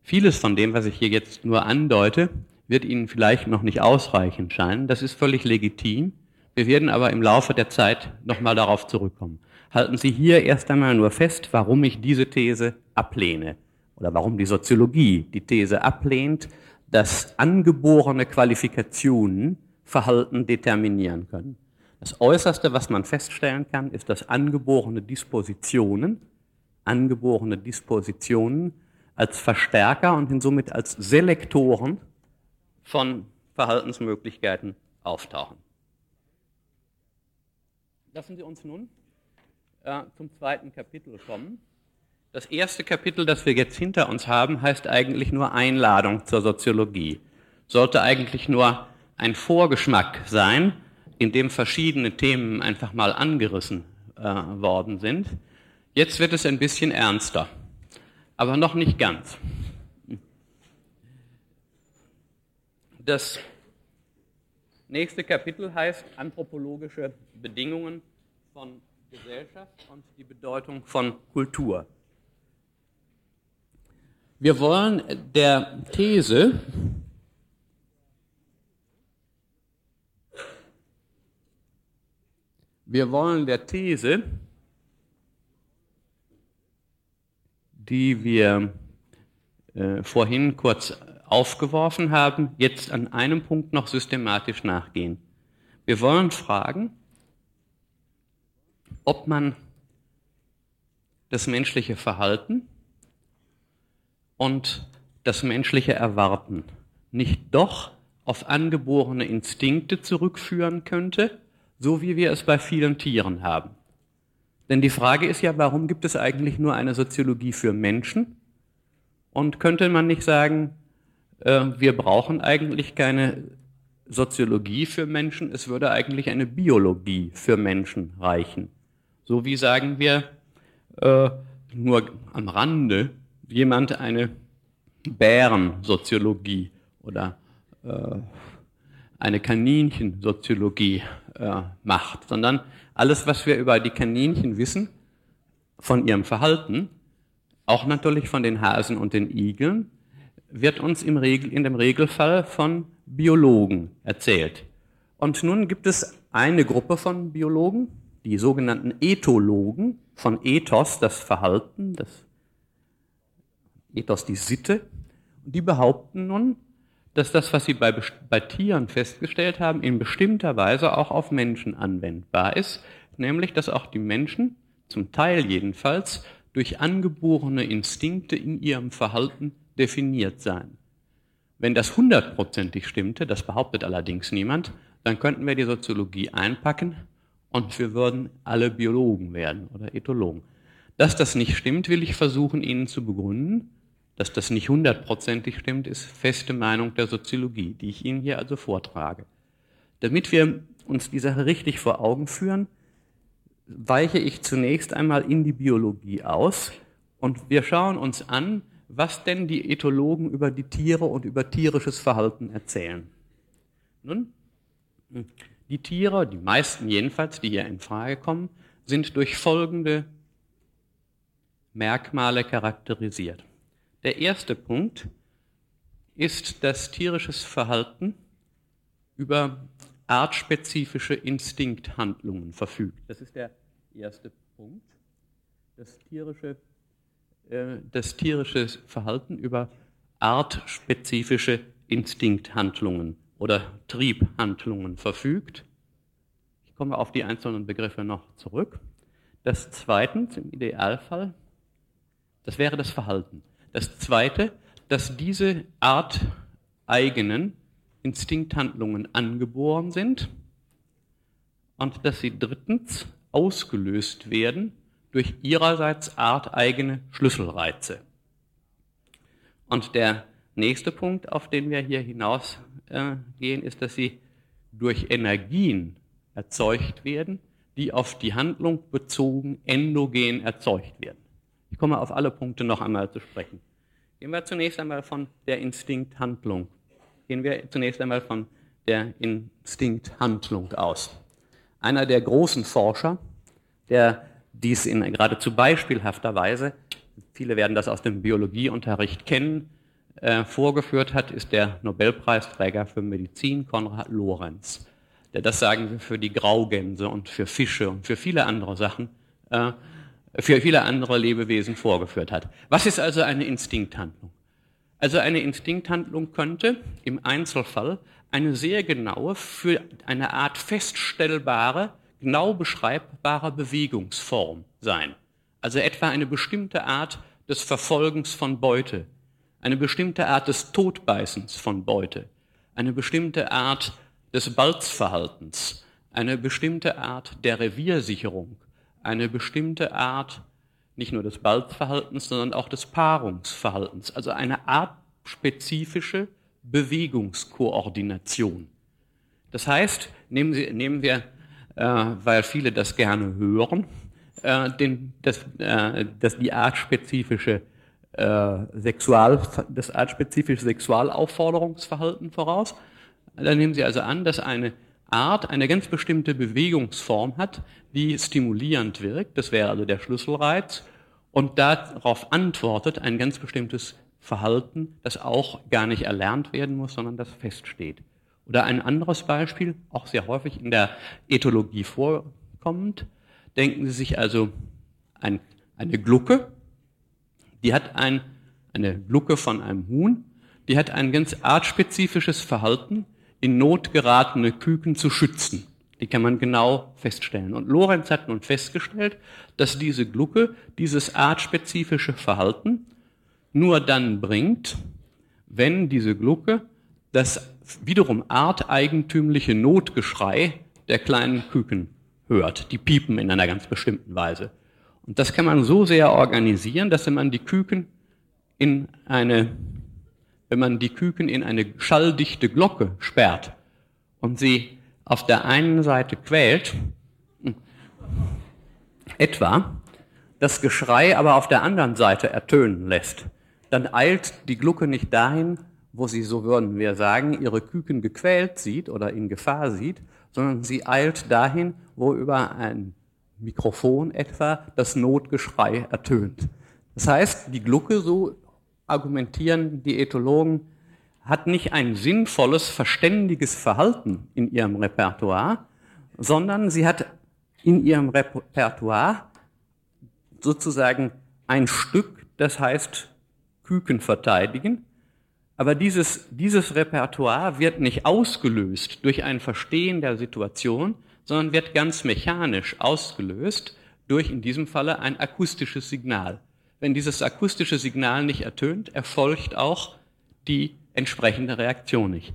[0.02, 2.30] Vieles von dem, was ich hier jetzt nur andeute,
[2.68, 4.86] wird Ihnen vielleicht noch nicht ausreichend scheinen.
[4.86, 6.12] Das ist völlig legitim.
[6.54, 9.38] Wir werden aber im Laufe der Zeit nochmal darauf zurückkommen.
[9.70, 13.56] Halten Sie hier erst einmal nur fest, warum ich diese These ablehne
[13.96, 16.48] oder warum die Soziologie die These ablehnt,
[16.90, 21.56] dass angeborene Qualifikationen Verhalten determinieren können.
[22.00, 26.20] Das Äußerste, was man feststellen kann, ist, dass angeborene Dispositionen,
[26.84, 28.72] angeborene Dispositionen
[29.20, 31.98] als Verstärker und somit als Selektoren
[32.85, 35.59] von Verhaltensmöglichkeiten auftauchen.
[38.14, 38.88] Lassen Sie uns nun
[39.85, 41.61] äh, zum zweiten Kapitel kommen.
[42.33, 47.20] Das erste Kapitel, das wir jetzt hinter uns haben, heißt eigentlich nur Einladung zur Soziologie.
[47.66, 48.87] Sollte eigentlich nur
[49.18, 50.72] ein Vorgeschmack sein,
[51.18, 53.85] in dem verschiedene Themen einfach mal angerissen
[54.16, 55.26] äh, worden sind.
[55.92, 57.50] Jetzt wird es ein bisschen ernster
[58.40, 59.37] aber noch nicht ganz.
[63.05, 63.38] Das
[64.88, 68.00] nächste Kapitel heißt Anthropologische Bedingungen
[68.55, 71.85] von Gesellschaft und die Bedeutung von Kultur.
[74.38, 75.03] Wir wollen
[75.35, 76.59] der These,
[82.87, 84.22] wir wollen der These
[87.90, 88.72] die wir
[89.74, 95.18] äh, vorhin kurz aufgeworfen haben, jetzt an einem Punkt noch systematisch nachgehen.
[95.85, 96.90] Wir wollen fragen,
[99.05, 99.57] ob man
[101.29, 102.68] das menschliche Verhalten
[104.37, 104.88] und
[105.24, 106.64] das menschliche Erwarten
[107.12, 107.92] nicht doch
[108.24, 111.40] auf angeborene Instinkte zurückführen könnte,
[111.79, 113.70] so wie wir es bei vielen Tieren haben.
[114.70, 118.37] Denn die Frage ist ja, warum gibt es eigentlich nur eine Soziologie für Menschen?
[119.33, 120.70] Und könnte man nicht sagen,
[121.40, 123.42] äh, wir brauchen eigentlich keine
[124.06, 128.70] Soziologie für Menschen, es würde eigentlich eine Biologie für Menschen reichen.
[129.24, 130.24] So wie sagen wir
[131.00, 131.30] äh,
[131.74, 133.11] nur am Rande
[133.48, 134.30] jemand eine
[135.09, 136.70] Bärensoziologie
[137.02, 137.38] oder
[137.83, 138.16] äh,
[139.18, 141.02] eine Kaninchensoziologie
[141.85, 142.61] macht, sondern
[142.94, 144.88] alles, was wir über die Kaninchen wissen,
[145.79, 146.90] von ihrem Verhalten,
[147.66, 149.90] auch natürlich von den Hasen und den Igeln,
[150.50, 154.64] wird uns im Regel, in dem Regelfall von Biologen erzählt.
[155.16, 157.88] Und nun gibt es eine Gruppe von Biologen,
[158.24, 162.24] die sogenannten Ethologen, von Ethos, das Verhalten, das
[163.94, 164.83] Ethos, die Sitte,
[165.44, 166.57] die behaupten nun,
[167.14, 167.94] dass das, was sie bei,
[168.28, 172.84] bei Tieren festgestellt haben, in bestimmter Weise auch auf Menschen anwendbar ist,
[173.16, 174.56] nämlich dass auch die Menschen,
[174.88, 180.76] zum Teil jedenfalls, durch angeborene Instinkte in ihrem Verhalten definiert sein.
[181.58, 184.72] Wenn das hundertprozentig stimmte, das behauptet allerdings niemand,
[185.04, 186.96] dann könnten wir die Soziologie einpacken
[187.50, 190.42] und wir würden alle Biologen werden oder Ethologen.
[190.96, 193.70] Dass das nicht stimmt, will ich versuchen, Ihnen zu begründen.
[194.20, 198.54] Dass das nicht hundertprozentig stimmt, ist feste Meinung der Soziologie, die ich Ihnen hier also
[198.54, 199.24] vortrage.
[200.00, 202.66] Damit wir uns die Sache richtig vor Augen führen,
[203.66, 206.70] weiche ich zunächst einmal in die Biologie aus
[207.18, 211.98] und wir schauen uns an, was denn die Ethologen über die Tiere und über tierisches
[211.98, 213.06] Verhalten erzählen.
[214.02, 214.35] Nun,
[215.70, 218.50] die Tiere, die meisten jedenfalls, die hier in Frage kommen,
[218.85, 220.04] sind durch folgende
[221.72, 223.46] Merkmale charakterisiert.
[224.02, 225.08] Der erste Punkt
[226.14, 228.14] ist, dass tierisches Verhalten
[229.16, 229.68] über
[230.06, 232.98] artspezifische Instinkthandlungen verfügt.
[233.08, 233.50] Das ist der
[233.94, 234.86] erste Punkt.
[235.76, 236.56] Das tierische,
[237.50, 239.70] äh, das tierische Verhalten über
[240.18, 245.64] artspezifische Instinkthandlungen oder Triebhandlungen verfügt.
[246.64, 248.80] Ich komme auf die einzelnen Begriffe noch zurück.
[249.44, 251.34] Das zweitens, im Idealfall,
[252.44, 253.42] das wäre das Verhalten.
[253.72, 254.52] Das zweite,
[254.88, 257.56] dass diese arteigenen
[258.02, 260.28] Instinkthandlungen angeboren sind
[261.76, 264.72] und dass sie drittens ausgelöst werden
[265.12, 268.00] durch ihrerseits arteigene Schlüsselreize.
[269.68, 270.24] Und der
[270.56, 274.18] nächste Punkt, auf den wir hier hinausgehen, äh, ist, dass sie
[274.72, 275.96] durch Energien
[276.35, 277.38] erzeugt werden,
[277.76, 281.19] die auf die Handlung bezogen endogen erzeugt werden.
[281.70, 283.61] Ich komme auf alle Punkte noch einmal zu sprechen.
[284.18, 286.68] Gehen wir zunächst einmal von der Instinkthandlung.
[287.28, 288.46] Gehen wir zunächst einmal von
[288.87, 291.16] der Instinkthandlung aus.
[291.80, 293.18] Einer der großen Forscher,
[293.88, 296.74] der dies in geradezu beispielhafter Weise,
[297.33, 299.70] viele werden das aus dem Biologieunterricht kennen,
[300.16, 304.87] äh, vorgeführt hat, ist der Nobelpreisträger für Medizin Konrad Lorenz,
[305.33, 309.09] der das sagen wir für die Graugänse und für Fische und für viele andere Sachen,
[309.50, 309.72] äh,
[310.38, 312.48] für viele andere Lebewesen vorgeführt hat.
[312.68, 314.30] Was ist also eine Instinkthandlung?
[314.98, 317.98] Also eine Instinkthandlung könnte im Einzelfall
[318.30, 325.14] eine sehr genaue, für eine Art feststellbare, genau beschreibbare Bewegungsform sein.
[325.62, 329.06] Also etwa eine bestimmte Art des Verfolgens von Beute,
[329.60, 332.28] eine bestimmte Art des Todbeißens von Beute,
[332.74, 333.94] eine bestimmte Art
[334.32, 338.56] des Balzverhaltens, eine bestimmte Art der Reviersicherung,
[339.02, 340.42] eine bestimmte Art
[340.96, 346.28] nicht nur des Balzverhaltens, sondern auch des Paarungsverhaltens, also eine artspezifische
[346.62, 348.68] Bewegungskoordination.
[349.50, 351.24] Das heißt, nehmen, Sie, nehmen wir,
[351.76, 353.86] äh, weil viele das gerne hören,
[354.42, 357.62] äh, den, das, äh, das die artspezifische
[358.12, 362.74] äh, Sexual, das artspezifische Sexualaufforderungsverhalten voraus.
[363.36, 364.72] Dann nehmen Sie also an, dass eine
[365.10, 367.62] Art eine ganz bestimmte Bewegungsform hat,
[367.94, 369.36] die stimulierend wirkt.
[369.36, 370.84] Das wäre also der Schlüsselreiz.
[371.32, 377.16] Und darauf antwortet ein ganz bestimmtes Verhalten, das auch gar nicht erlernt werden muss, sondern
[377.16, 378.02] das feststeht.
[378.46, 380.90] Oder ein anderes Beispiel, auch sehr häufig in der
[381.28, 383.06] Ethologie vorkommend.
[383.56, 384.50] Denken Sie sich also
[385.20, 385.40] ein,
[385.76, 386.50] eine Glucke,
[387.62, 388.20] die hat ein,
[388.72, 390.24] eine Glucke von einem Huhn,
[390.68, 393.06] die hat ein ganz artspezifisches Verhalten,
[393.40, 395.66] in Not geratene Küken zu schützen.
[396.00, 397.55] Die kann man genau feststellen.
[397.55, 399.18] Und Lorenz hat nun festgestellt,
[399.57, 402.87] dass diese Glucke dieses artspezifische Verhalten
[403.53, 404.76] nur dann bringt,
[405.46, 406.62] wenn diese Glucke
[407.12, 411.88] das wiederum arteigentümliche Notgeschrei der kleinen Küken
[412.29, 412.72] hört.
[412.72, 414.50] Die piepen in einer ganz bestimmten Weise.
[415.07, 417.88] Und das kann man so sehr organisieren, dass wenn man die Küken
[418.59, 419.57] in eine
[420.50, 423.54] wenn man die Küken in eine schalldichte Glocke sperrt
[424.20, 426.74] und sie auf der einen Seite quält,
[429.16, 429.76] etwa,
[430.38, 433.26] das Geschrei aber auf der anderen Seite ertönen lässt,
[433.70, 435.58] dann eilt die Glucke nicht dahin,
[435.92, 440.64] wo sie, so würden wir sagen, ihre Küken gequält sieht oder in Gefahr sieht, sondern
[440.64, 442.94] sie eilt dahin, wo über ein
[443.38, 446.48] Mikrofon etwa das Notgeschrei ertönt.
[446.94, 448.36] Das heißt, die Glucke, so
[448.90, 450.66] argumentieren die Ethologen,
[451.22, 455.66] hat nicht ein sinnvolles, verständiges Verhalten in ihrem Repertoire,
[456.18, 457.07] sondern sie hat
[457.62, 459.24] in ihrem Repertoire
[460.40, 461.12] sozusagen
[461.46, 463.09] ein Stück, das heißt
[463.64, 464.85] Küken verteidigen.
[465.57, 472.03] Aber dieses, dieses Repertoire wird nicht ausgelöst durch ein Verstehen der Situation, sondern wird ganz
[472.05, 473.76] mechanisch ausgelöst
[474.09, 476.40] durch in diesem Falle ein akustisches Signal.
[476.80, 479.96] Wenn dieses akustische Signal nicht ertönt, erfolgt auch
[480.48, 482.32] die entsprechende Reaktion nicht.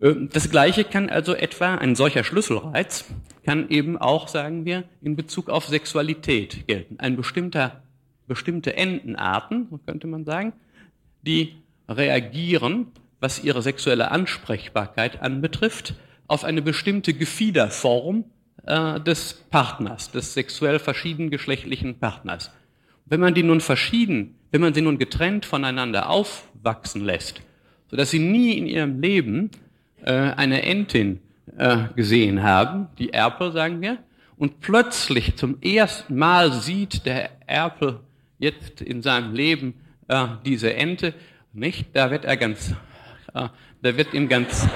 [0.00, 3.04] Ähm, das Gleiche kann also etwa, ein solcher Schlüsselreiz
[3.44, 7.00] kann eben auch, sagen wir, in Bezug auf Sexualität gelten.
[7.00, 7.82] Ein bestimmter,
[8.28, 10.52] bestimmte Entenarten, könnte man sagen,
[11.22, 11.56] die
[11.88, 12.86] reagieren,
[13.18, 15.94] was ihre sexuelle Ansprechbarkeit anbetrifft,
[16.28, 18.24] auf eine bestimmte Gefiederform
[18.64, 22.50] äh, des Partners, des sexuell verschiedengeschlechtlichen Partners.
[23.06, 27.42] Wenn man die nun verschieden, wenn man sie nun getrennt voneinander aufwachsen lässt,
[27.90, 29.50] sodass sie nie in ihrem Leben
[30.02, 31.20] äh, eine Entin
[31.56, 33.98] äh, gesehen haben, die Erpel sagen wir,
[34.36, 38.00] und plötzlich zum ersten Mal sieht der Erpel
[38.38, 39.74] jetzt in seinem Leben
[40.08, 41.14] äh, diese Ente,
[41.52, 41.88] nicht?
[41.92, 42.74] Da wird er ganz,
[43.34, 43.48] äh,
[43.82, 44.66] da wird ihm ganz,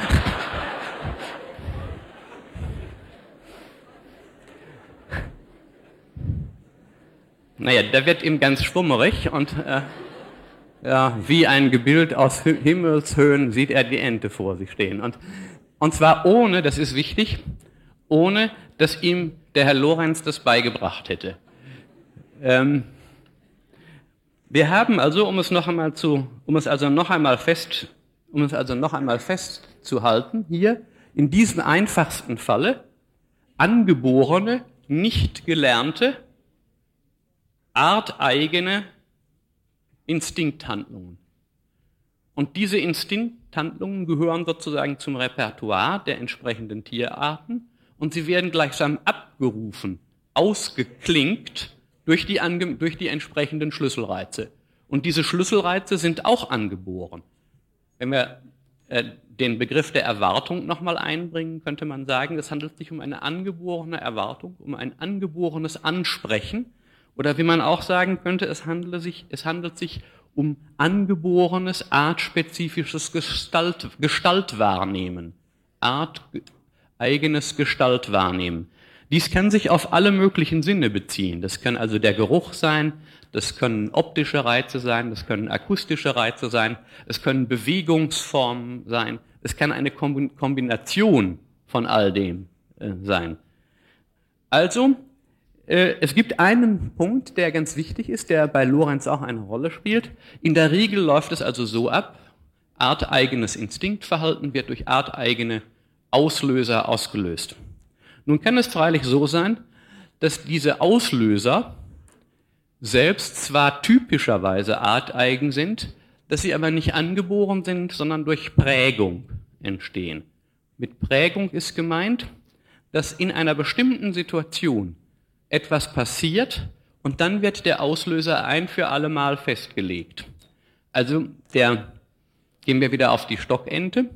[7.59, 9.83] naja, da wird ihm ganz schwummerig und äh,
[10.83, 15.01] ja, wie ein Gebild aus Himmelshöhen sieht er die Ente vor sich stehen.
[15.01, 15.19] Und,
[15.79, 17.39] und zwar ohne, das ist wichtig,
[18.09, 21.37] ohne, dass ihm der Herr Lorenz das beigebracht hätte.
[22.43, 22.85] Ähm,
[24.49, 27.89] wir haben also, um es noch einmal zu, um es also noch einmal fest,
[28.31, 30.83] um es also noch einmal festzuhalten, hier
[31.15, 32.85] in diesem einfachsten Falle
[33.57, 36.17] angeborene, nicht gelernte,
[37.77, 38.85] arteigene
[40.07, 41.19] Instinkthandlungen.
[42.35, 50.01] Und diese Instinkthandlungen gehören sozusagen zum Repertoire der entsprechenden Tierarten und sie werden gleichsam abgerufen,
[50.35, 52.41] ausgeklinkt durch die,
[52.79, 54.53] durch die entsprechenden Schlüsselreize.
[54.89, 57.23] Und diese Schlüsselreize sind auch angeboren.
[57.99, 58.43] Wenn wir
[58.89, 63.23] äh, den Begriff der Erwartung nochmal einbringen, könnte man sagen, es handelt sich um eine
[63.23, 66.73] angeborene Erwartung, um ein angeborenes Ansprechen,
[67.17, 70.01] oder wie man auch sagen könnte, es handelt sich, es handelt sich
[70.35, 75.33] um angeborenes, artspezifisches Gestalt, Gestaltwahrnehmen.
[75.81, 76.23] Art,
[76.99, 78.69] eigenes Gestaltwahrnehmen.
[79.11, 81.41] Dies kann sich auf alle möglichen Sinne beziehen.
[81.41, 82.93] Das kann also der Geruch sein,
[83.33, 86.77] das können optische Reize sein, das können akustische Reize sein,
[87.07, 92.49] es können Bewegungsformen sein, es kann eine Kombination von all dem
[92.81, 93.37] äh, sein.
[94.51, 94.97] Also,
[95.67, 100.13] es gibt einen Punkt, der ganz wichtig ist, der bei Lorenz auch eine Rolle spielt.
[100.41, 102.19] In der Regel läuft es also so ab,
[102.79, 105.63] arteigenes Instinktverhalten wird durch arteigene
[106.11, 107.57] Auslöser ausgelöst.
[108.27, 109.59] Nun kann es freilich so sein,
[110.21, 111.77] dass diese Auslöser
[112.81, 115.95] selbst zwar typischerweise arteigen sind,
[116.29, 119.29] dass sie aber nicht angeboren sind, sondern durch Prägung
[119.63, 120.25] entstehen.
[120.79, 122.27] Mit Prägung ist gemeint,
[122.93, 124.97] dass in einer bestimmten Situation
[125.49, 126.69] etwas passiert
[127.03, 130.27] und dann wird der Auslöser ein für alle Mal festgelegt.
[130.93, 131.93] Also der,
[132.65, 134.11] gehen wir wieder auf die Stockente.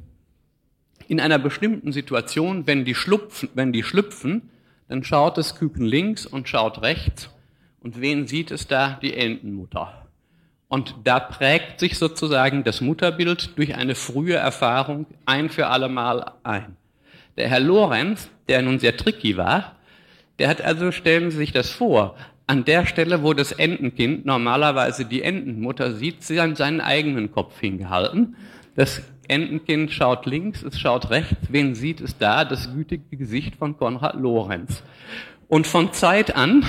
[1.07, 4.51] In einer bestimmten Situation, wenn die schlupfen, wenn die schlüpfen,
[4.89, 7.31] dann schaut das Küken links und schaut rechts.
[7.81, 8.99] Und wen sieht es da?
[9.03, 10.07] Die Entenmutter.
[10.69, 16.33] Und da prägt sich sozusagen das Mutterbild durch eine frühe Erfahrung ein für alle Mal
[16.43, 16.77] ein.
[17.37, 19.77] Der Herr Lorenz, der nun sehr tricky war,
[20.41, 25.05] der hat also, stellen Sie sich das vor, an der Stelle, wo das Entenkind normalerweise
[25.05, 28.37] die Entenmutter sieht, sie an seinen eigenen Kopf hingehalten.
[28.75, 31.37] Das Entenkind schaut links, es schaut rechts.
[31.51, 32.45] Wen sieht es da?
[32.45, 34.83] Das gütige Gesicht von Konrad Lorenz.
[35.47, 36.65] Und von Zeit an,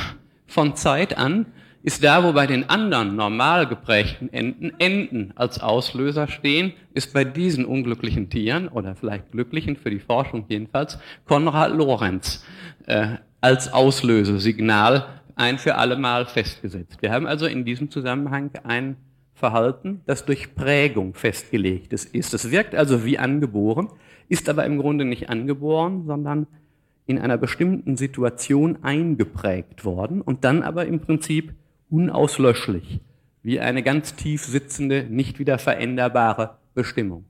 [0.46, 1.46] von Zeit an
[1.82, 7.24] ist da, wo bei den anderen normal geprägten Enten Enten als Auslöser stehen, ist bei
[7.24, 12.46] diesen unglücklichen Tieren oder vielleicht glücklichen für die Forschung jedenfalls Konrad Lorenz
[12.86, 17.02] äh, als Auslösesignal ein für alle Mal festgesetzt.
[17.02, 18.96] Wir haben also in diesem Zusammenhang ein
[19.34, 22.14] Verhalten, das durch Prägung festgelegt ist.
[22.14, 23.90] Es wirkt also wie angeboren,
[24.30, 26.46] ist aber im Grunde nicht angeboren, sondern
[27.08, 31.54] in einer bestimmten Situation eingeprägt worden und dann aber im Prinzip
[31.90, 33.02] unauslöschlich,
[33.42, 37.26] wie eine ganz tief sitzende, nicht wieder veränderbare Bestimmung.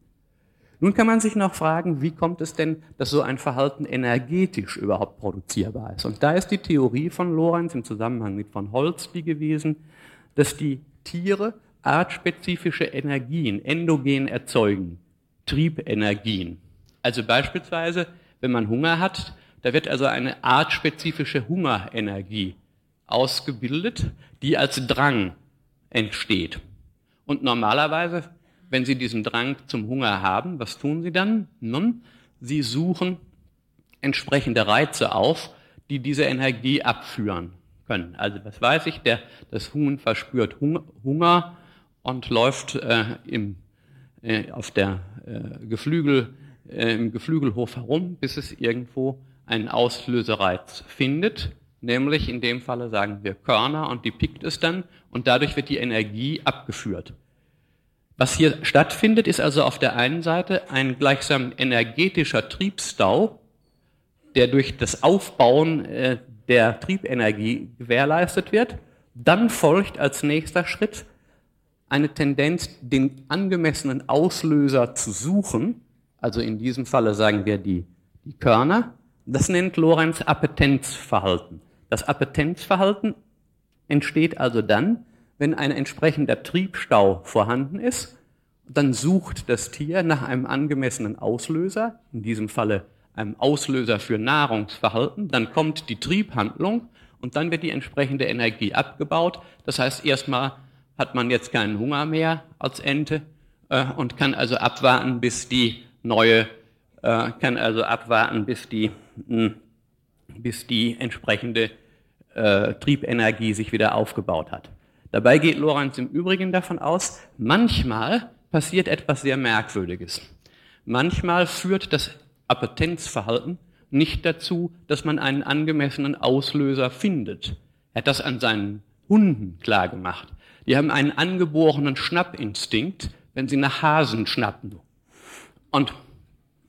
[0.83, 4.77] Nun kann man sich noch fragen, wie kommt es denn, dass so ein Verhalten energetisch
[4.77, 6.05] überhaupt produzierbar ist?
[6.05, 9.75] Und da ist die Theorie von Lorenz im Zusammenhang mit von Holzby gewesen,
[10.33, 11.53] dass die Tiere
[11.83, 14.97] artspezifische Energien endogen erzeugen,
[15.45, 16.57] Triebenergien.
[17.03, 18.07] Also beispielsweise,
[18.39, 22.55] wenn man Hunger hat, da wird also eine artspezifische Hungerenergie
[23.05, 24.07] ausgebildet,
[24.41, 25.33] die als Drang
[25.91, 26.59] entsteht.
[27.27, 28.23] Und normalerweise
[28.71, 31.47] wenn Sie diesen Drang zum Hunger haben, was tun Sie dann?
[31.59, 32.03] Nun,
[32.39, 33.17] Sie suchen
[33.99, 35.51] entsprechende Reize auf,
[35.89, 37.51] die diese Energie abführen
[37.85, 38.15] können.
[38.15, 39.19] Also was weiß ich, der,
[39.51, 41.57] das Huhn verspürt Hunger
[42.01, 43.57] und läuft äh, im,
[44.21, 46.33] äh, auf der äh, Geflügel,
[46.69, 51.51] äh, im Geflügelhof herum, bis es irgendwo einen Auslösereiz findet,
[51.81, 55.67] nämlich in dem Falle sagen wir Körner und die pickt es dann und dadurch wird
[55.67, 57.13] die Energie abgeführt.
[58.17, 63.39] Was hier stattfindet, ist also auf der einen Seite ein gleichsam energetischer Triebstau,
[64.35, 68.77] der durch das Aufbauen äh, der Triebenergie gewährleistet wird.
[69.13, 71.05] Dann folgt als nächster Schritt
[71.89, 75.81] eine Tendenz, den angemessenen Auslöser zu suchen.
[76.19, 77.85] Also in diesem Falle sagen wir die,
[78.23, 78.93] die Körner.
[79.25, 81.61] Das nennt Lorenz Appetenzverhalten.
[81.89, 83.15] Das Appetenzverhalten
[83.87, 85.05] entsteht also dann,
[85.41, 88.15] wenn ein entsprechender Triebstau vorhanden ist,
[88.69, 92.85] dann sucht das Tier nach einem angemessenen Auslöser, in diesem Falle
[93.15, 96.89] einem Auslöser für Nahrungsverhalten, dann kommt die Triebhandlung
[97.21, 99.41] und dann wird die entsprechende Energie abgebaut.
[99.65, 100.57] Das heißt, erstmal
[100.95, 103.23] hat man jetzt keinen Hunger mehr als Ente
[103.69, 106.41] äh, und kann also abwarten, bis die neue,
[107.01, 109.55] äh, kann also abwarten, bis die, mh, hm,
[110.37, 111.71] bis die entsprechende
[112.35, 114.69] äh, Triebenergie sich wieder aufgebaut hat.
[115.11, 120.21] Dabei geht Lorenz im Übrigen davon aus, manchmal passiert etwas sehr Merkwürdiges.
[120.85, 122.11] Manchmal führt das
[122.47, 123.57] Appetenzverhalten
[123.89, 127.57] nicht dazu, dass man einen angemessenen Auslöser findet.
[127.93, 130.29] Er hat das an seinen Hunden klar gemacht.
[130.65, 134.79] Die haben einen angeborenen Schnappinstinkt, wenn sie nach Hasen schnappen.
[135.71, 135.93] Und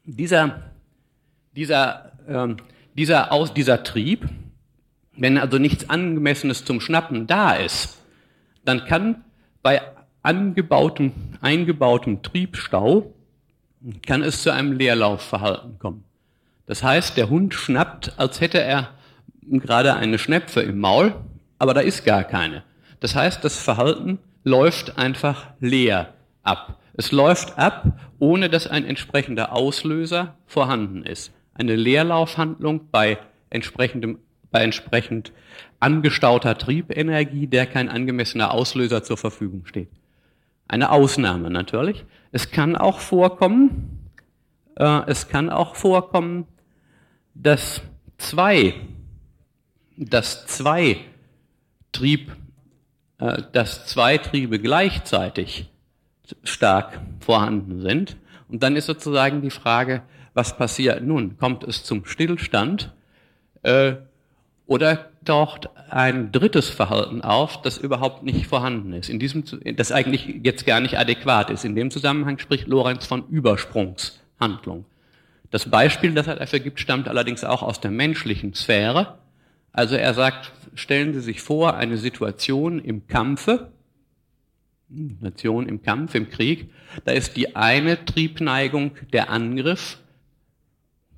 [0.04, 0.72] dieser,
[1.54, 2.56] dieser, ähm,
[2.94, 4.28] dieser, Aus, dieser Trieb,
[5.16, 8.01] wenn also nichts Angemessenes zum Schnappen da ist,
[8.64, 9.24] dann kann
[9.62, 9.80] bei
[10.22, 13.12] angebautem, eingebautem Triebstau,
[14.06, 16.04] kann es zu einem Leerlaufverhalten kommen.
[16.66, 18.90] Das heißt, der Hund schnappt, als hätte er
[19.42, 21.14] gerade eine Schnepfe im Maul,
[21.58, 22.62] aber da ist gar keine.
[23.00, 26.78] Das heißt, das Verhalten läuft einfach leer ab.
[26.94, 31.32] Es läuft ab, ohne dass ein entsprechender Auslöser vorhanden ist.
[31.54, 33.18] Eine Leerlaufhandlung bei
[33.50, 34.18] entsprechendem
[34.52, 35.32] bei entsprechend
[35.82, 39.88] angestauter Triebenergie, der kein angemessener Auslöser zur Verfügung steht.
[40.68, 42.04] Eine Ausnahme natürlich.
[42.30, 44.08] Es kann auch vorkommen,
[44.76, 46.46] äh, es kann auch vorkommen,
[47.34, 47.82] dass
[48.16, 48.74] zwei,
[49.96, 50.98] dass zwei
[51.90, 52.32] Trieb,
[53.18, 55.68] äh, dass zwei Triebe gleichzeitig
[56.44, 58.16] stark vorhanden sind.
[58.48, 60.02] Und dann ist sozusagen die Frage,
[60.32, 61.36] was passiert nun?
[61.38, 62.94] Kommt es zum Stillstand?
[63.62, 63.96] Äh,
[64.66, 69.44] oder taucht ein drittes Verhalten auf, das überhaupt nicht vorhanden ist, in diesem,
[69.76, 71.64] das eigentlich jetzt gar nicht adäquat ist.
[71.64, 74.84] In dem Zusammenhang spricht Lorenz von Übersprungshandlung.
[75.50, 79.18] Das Beispiel, das er dafür gibt, stammt allerdings auch aus der menschlichen Sphäre.
[79.72, 83.70] Also er sagt, stellen Sie sich vor, eine Situation im Kampfe,
[84.88, 86.70] Nation im Kampf, im Krieg,
[87.04, 89.98] da ist die eine Triebneigung der Angriff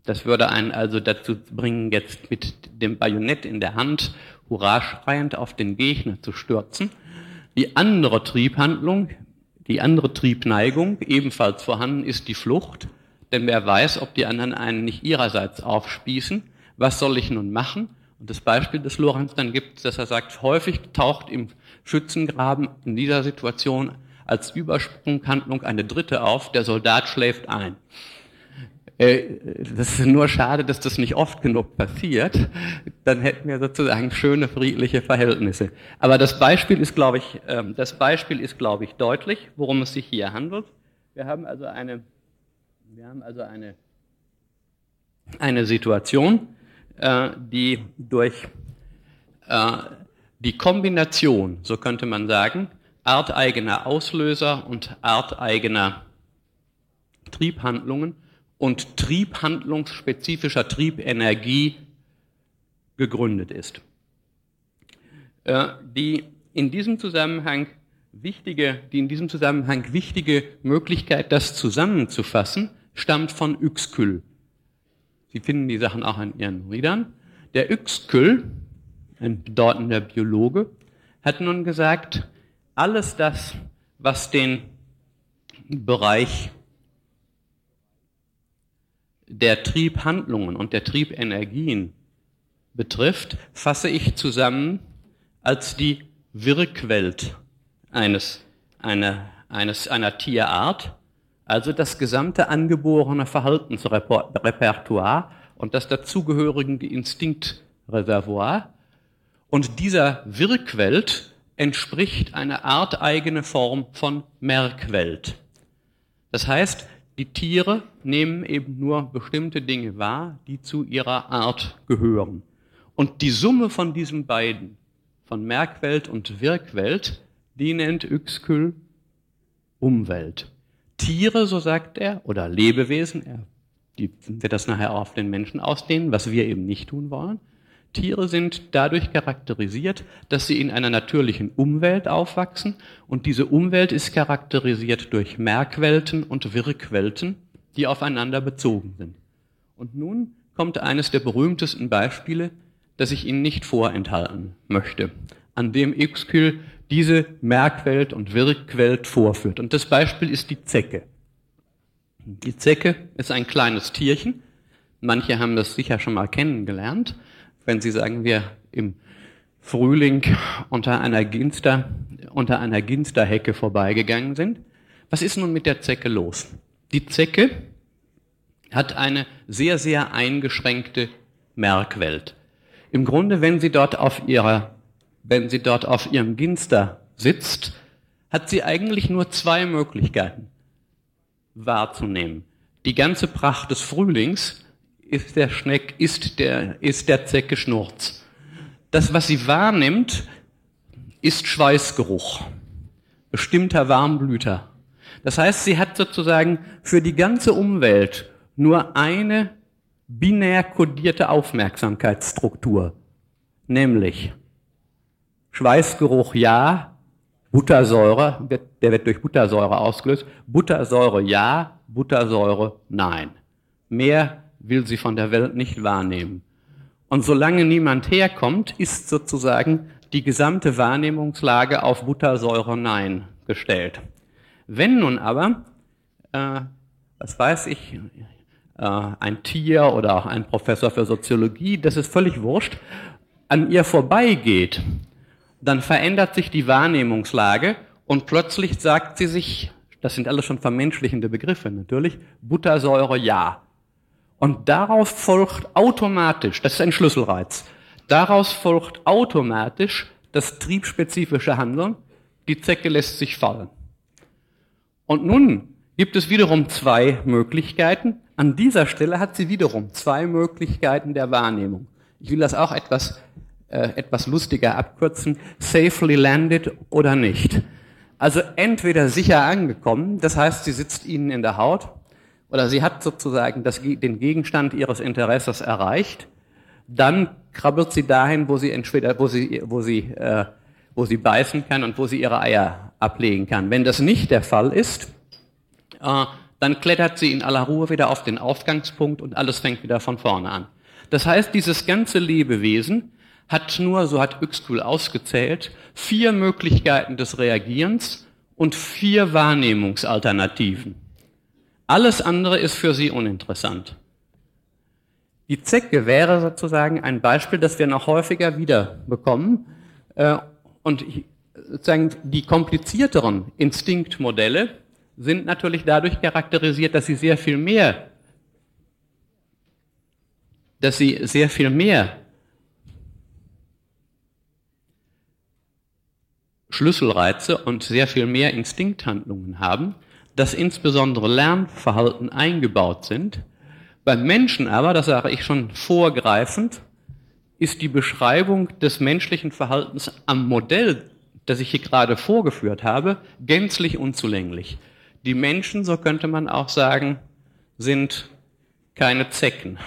[0.05, 4.15] das würde einen also dazu bringen, jetzt mit dem Bajonett in der Hand
[4.49, 6.91] hurra schreiend auf den Gegner zu stürzen.
[7.57, 9.09] Die andere Triebhandlung,
[9.67, 12.89] die andere Triebneigung, ebenfalls vorhanden, ist die Flucht.
[13.33, 16.43] Denn wer weiß, ob die anderen einen nicht ihrerseits aufspießen.
[16.77, 17.89] Was soll ich nun machen?
[18.21, 21.49] Und das Beispiel des Lorenz dann gibt, dass er sagt, häufig taucht im
[21.85, 23.93] Schützengraben in dieser Situation
[24.27, 27.77] als Übersprunghandlung eine dritte auf, der Soldat schläft ein.
[28.99, 29.39] Äh,
[29.77, 32.49] das ist nur schade, dass das nicht oft genug passiert.
[33.05, 35.71] Dann hätten wir sozusagen schöne friedliche Verhältnisse.
[35.99, 39.93] Aber das Beispiel ist, glaube ich, ähm, das Beispiel ist, glaube ich, deutlich, worum es
[39.93, 40.67] sich hier handelt.
[41.15, 42.03] Wir haben also eine,
[42.95, 43.75] wir haben also eine,
[45.39, 46.49] eine Situation,
[46.97, 48.49] äh, die durch
[49.49, 49.73] äh,
[50.39, 52.69] die Kombination, so könnte man sagen,
[53.03, 56.03] arteigener Auslöser und arteigener
[57.31, 58.15] Triebhandlungen
[58.59, 61.77] und triebhandlungsspezifischer Triebenergie
[62.97, 63.81] gegründet ist.
[65.45, 67.67] Äh, die in diesem Zusammenhang
[68.13, 74.23] wichtige, die in diesem Zusammenhang wichtige Möglichkeit, das zusammenzufassen, stammt von Uexküll.
[75.33, 77.13] Sie finden die Sachen auch an Ihren Riedern.
[77.55, 78.51] Der Uexküll,
[79.19, 80.71] ein bedeutender Biologe,
[81.23, 82.29] hat nun gesagt,
[82.75, 83.55] alles das,
[83.99, 84.63] was den
[85.69, 86.51] Bereich
[89.41, 91.93] der Triebhandlungen und der Triebenergien
[92.75, 94.79] betrifft, fasse ich zusammen
[95.43, 97.37] als die Wirkwelt
[97.91, 98.45] eines,
[98.79, 100.95] einer, eines, einer Tierart,
[101.47, 108.73] also das gesamte angeborene Verhaltensrepertoire und das dazugehörige Instinkt, Reservoir.
[109.51, 115.37] Und dieser Wirkwelt entspricht eine arteigene Form von Merkwelt.
[116.33, 122.43] Das heißt, die Tiere nehmen eben nur bestimmte Dinge wahr, die zu ihrer Art gehören.
[122.97, 124.77] Und die Summe von diesen beiden,
[125.25, 127.23] von Merkwelt und Wirkwelt,
[127.55, 128.75] die nennt Uexküll
[129.81, 130.51] Umwelt.
[130.97, 133.47] Tiere, so sagt er, oder Lebewesen, er
[133.99, 137.41] die, wird das nachher auf den Menschen ausdehnen, was wir eben nicht tun wollen.
[137.95, 142.77] Tiere sind dadurch charakterisiert, dass sie in einer natürlichen Umwelt aufwachsen
[143.09, 147.37] und diese Umwelt ist charakterisiert durch Merkwelten und Wirkwelten,
[147.77, 149.15] die aufeinander bezogen sind.
[149.77, 152.51] Und nun kommt eines der berühmtesten Beispiele,
[152.97, 155.11] das ich Ihnen nicht vorenthalten möchte,
[155.55, 159.59] an dem Ixkyll diese Merkwelt und Wirkwelt vorführt.
[159.59, 161.03] Und das Beispiel ist die Zecke.
[162.25, 164.43] Die Zecke ist ein kleines Tierchen.
[165.01, 167.17] Manche haben das sicher schon mal kennengelernt,
[167.65, 168.43] wenn sie sagen wir
[168.73, 168.95] im
[169.61, 170.23] Frühling
[170.69, 171.89] unter einer Ginster,
[172.31, 174.61] unter einer Ginsterhecke vorbeigegangen sind.
[175.11, 176.53] Was ist nun mit der Zecke los?
[176.93, 177.51] Die Zecke
[178.71, 181.09] hat eine sehr, sehr eingeschränkte
[181.55, 182.35] Merkwelt.
[182.91, 184.75] Im Grunde, wenn sie dort auf ihrer,
[185.23, 187.73] wenn sie dort auf ihrem Ginster sitzt,
[188.31, 190.49] hat sie eigentlich nur zwei Möglichkeiten
[191.55, 192.45] wahrzunehmen.
[192.85, 194.64] Die ganze Pracht des Frühlings
[195.09, 198.25] ist der Schneck, ist der, ist der Zecke Schnurz.
[198.91, 200.29] Das, was sie wahrnimmt,
[201.21, 202.43] ist Schweißgeruch,
[203.31, 204.71] bestimmter Warmblüter.
[205.23, 209.51] Das heißt, sie hat sozusagen für die ganze Umwelt nur eine
[210.07, 212.95] binär kodierte Aufmerksamkeitsstruktur,
[213.67, 214.33] nämlich
[215.51, 216.97] Schweißgeruch ja,
[217.51, 218.47] Buttersäure,
[218.83, 220.27] der wird durch Buttersäure ausgelöst.
[220.47, 223.31] Buttersäure ja, Buttersäure nein.
[223.89, 226.43] Mehr will sie von der Welt nicht wahrnehmen.
[227.09, 234.01] Und solange niemand herkommt, ist sozusagen die gesamte Wahrnehmungslage auf Buttersäure nein gestellt.
[234.67, 235.65] Wenn nun aber,
[236.33, 236.61] äh,
[237.19, 238.01] was weiß ich,
[238.79, 242.79] äh, ein Tier oder auch ein Professor für Soziologie, das ist völlig wurscht,
[243.49, 244.83] an ihr vorbeigeht
[245.65, 251.31] dann verändert sich die Wahrnehmungslage und plötzlich sagt sie sich, das sind alles schon vermenschlichende
[251.31, 253.63] Begriffe natürlich, Buttersäure ja.
[254.39, 257.65] Und daraus folgt automatisch, das ist ein Schlüsselreiz,
[258.09, 261.97] daraus folgt automatisch das triebspezifische Handeln,
[262.49, 263.69] die Zecke lässt sich fallen.
[265.07, 268.21] Und nun gibt es wiederum zwei Möglichkeiten.
[268.37, 271.87] An dieser Stelle hat sie wiederum zwei Möglichkeiten der Wahrnehmung.
[272.21, 273.21] Ich will das auch etwas
[273.75, 277.63] äh, etwas lustiger abkürzen, safely landed oder nicht.
[278.19, 281.89] Also entweder sicher angekommen, das heißt, sie sitzt Ihnen in der Haut,
[282.55, 286.29] oder sie hat sozusagen das, den Gegenstand ihres Interesses erreicht,
[286.87, 290.45] dann krabbelt sie dahin, wo sie entweder, wo sie, wo sie, äh,
[290.95, 293.71] wo sie beißen kann und wo sie ihre Eier ablegen kann.
[293.71, 295.13] Wenn das nicht der Fall ist,
[296.01, 296.27] äh,
[296.61, 300.19] dann klettert sie in aller Ruhe wieder auf den Ausgangspunkt und alles fängt wieder von
[300.19, 300.69] vorne an.
[301.11, 303.11] Das heißt, dieses ganze Lebewesen
[303.49, 311.04] hat nur, so hat Uexküll ausgezählt, vier Möglichkeiten des Reagierens und vier Wahrnehmungsalternativen.
[311.87, 313.97] Alles andere ist für sie uninteressant.
[315.49, 319.67] Die Zecke wäre sozusagen ein Beispiel, das wir noch häufiger wieder bekommen.
[320.15, 320.39] Äh,
[320.83, 321.05] und
[321.55, 324.79] sozusagen die komplizierteren Instinktmodelle
[325.17, 328.11] sind natürlich dadurch charakterisiert, dass sie sehr viel mehr,
[330.81, 332.17] dass sie sehr viel mehr
[336.71, 339.95] Schlüsselreize und sehr viel mehr Instinkthandlungen haben,
[340.37, 343.41] dass insbesondere Lernverhalten eingebaut sind.
[344.05, 346.81] Beim Menschen aber, das sage ich schon vorgreifend,
[347.59, 351.11] ist die Beschreibung des menschlichen Verhaltens am Modell,
[351.47, 354.79] das ich hier gerade vorgeführt habe, gänzlich unzulänglich.
[355.25, 357.19] Die Menschen, so könnte man auch sagen,
[357.79, 358.29] sind
[358.95, 359.79] keine Zecken.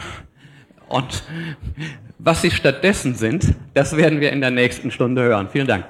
[0.88, 1.24] Und
[2.18, 5.50] was sie stattdessen sind, das werden wir in der nächsten Stunde hören.
[5.50, 5.86] Vielen Dank.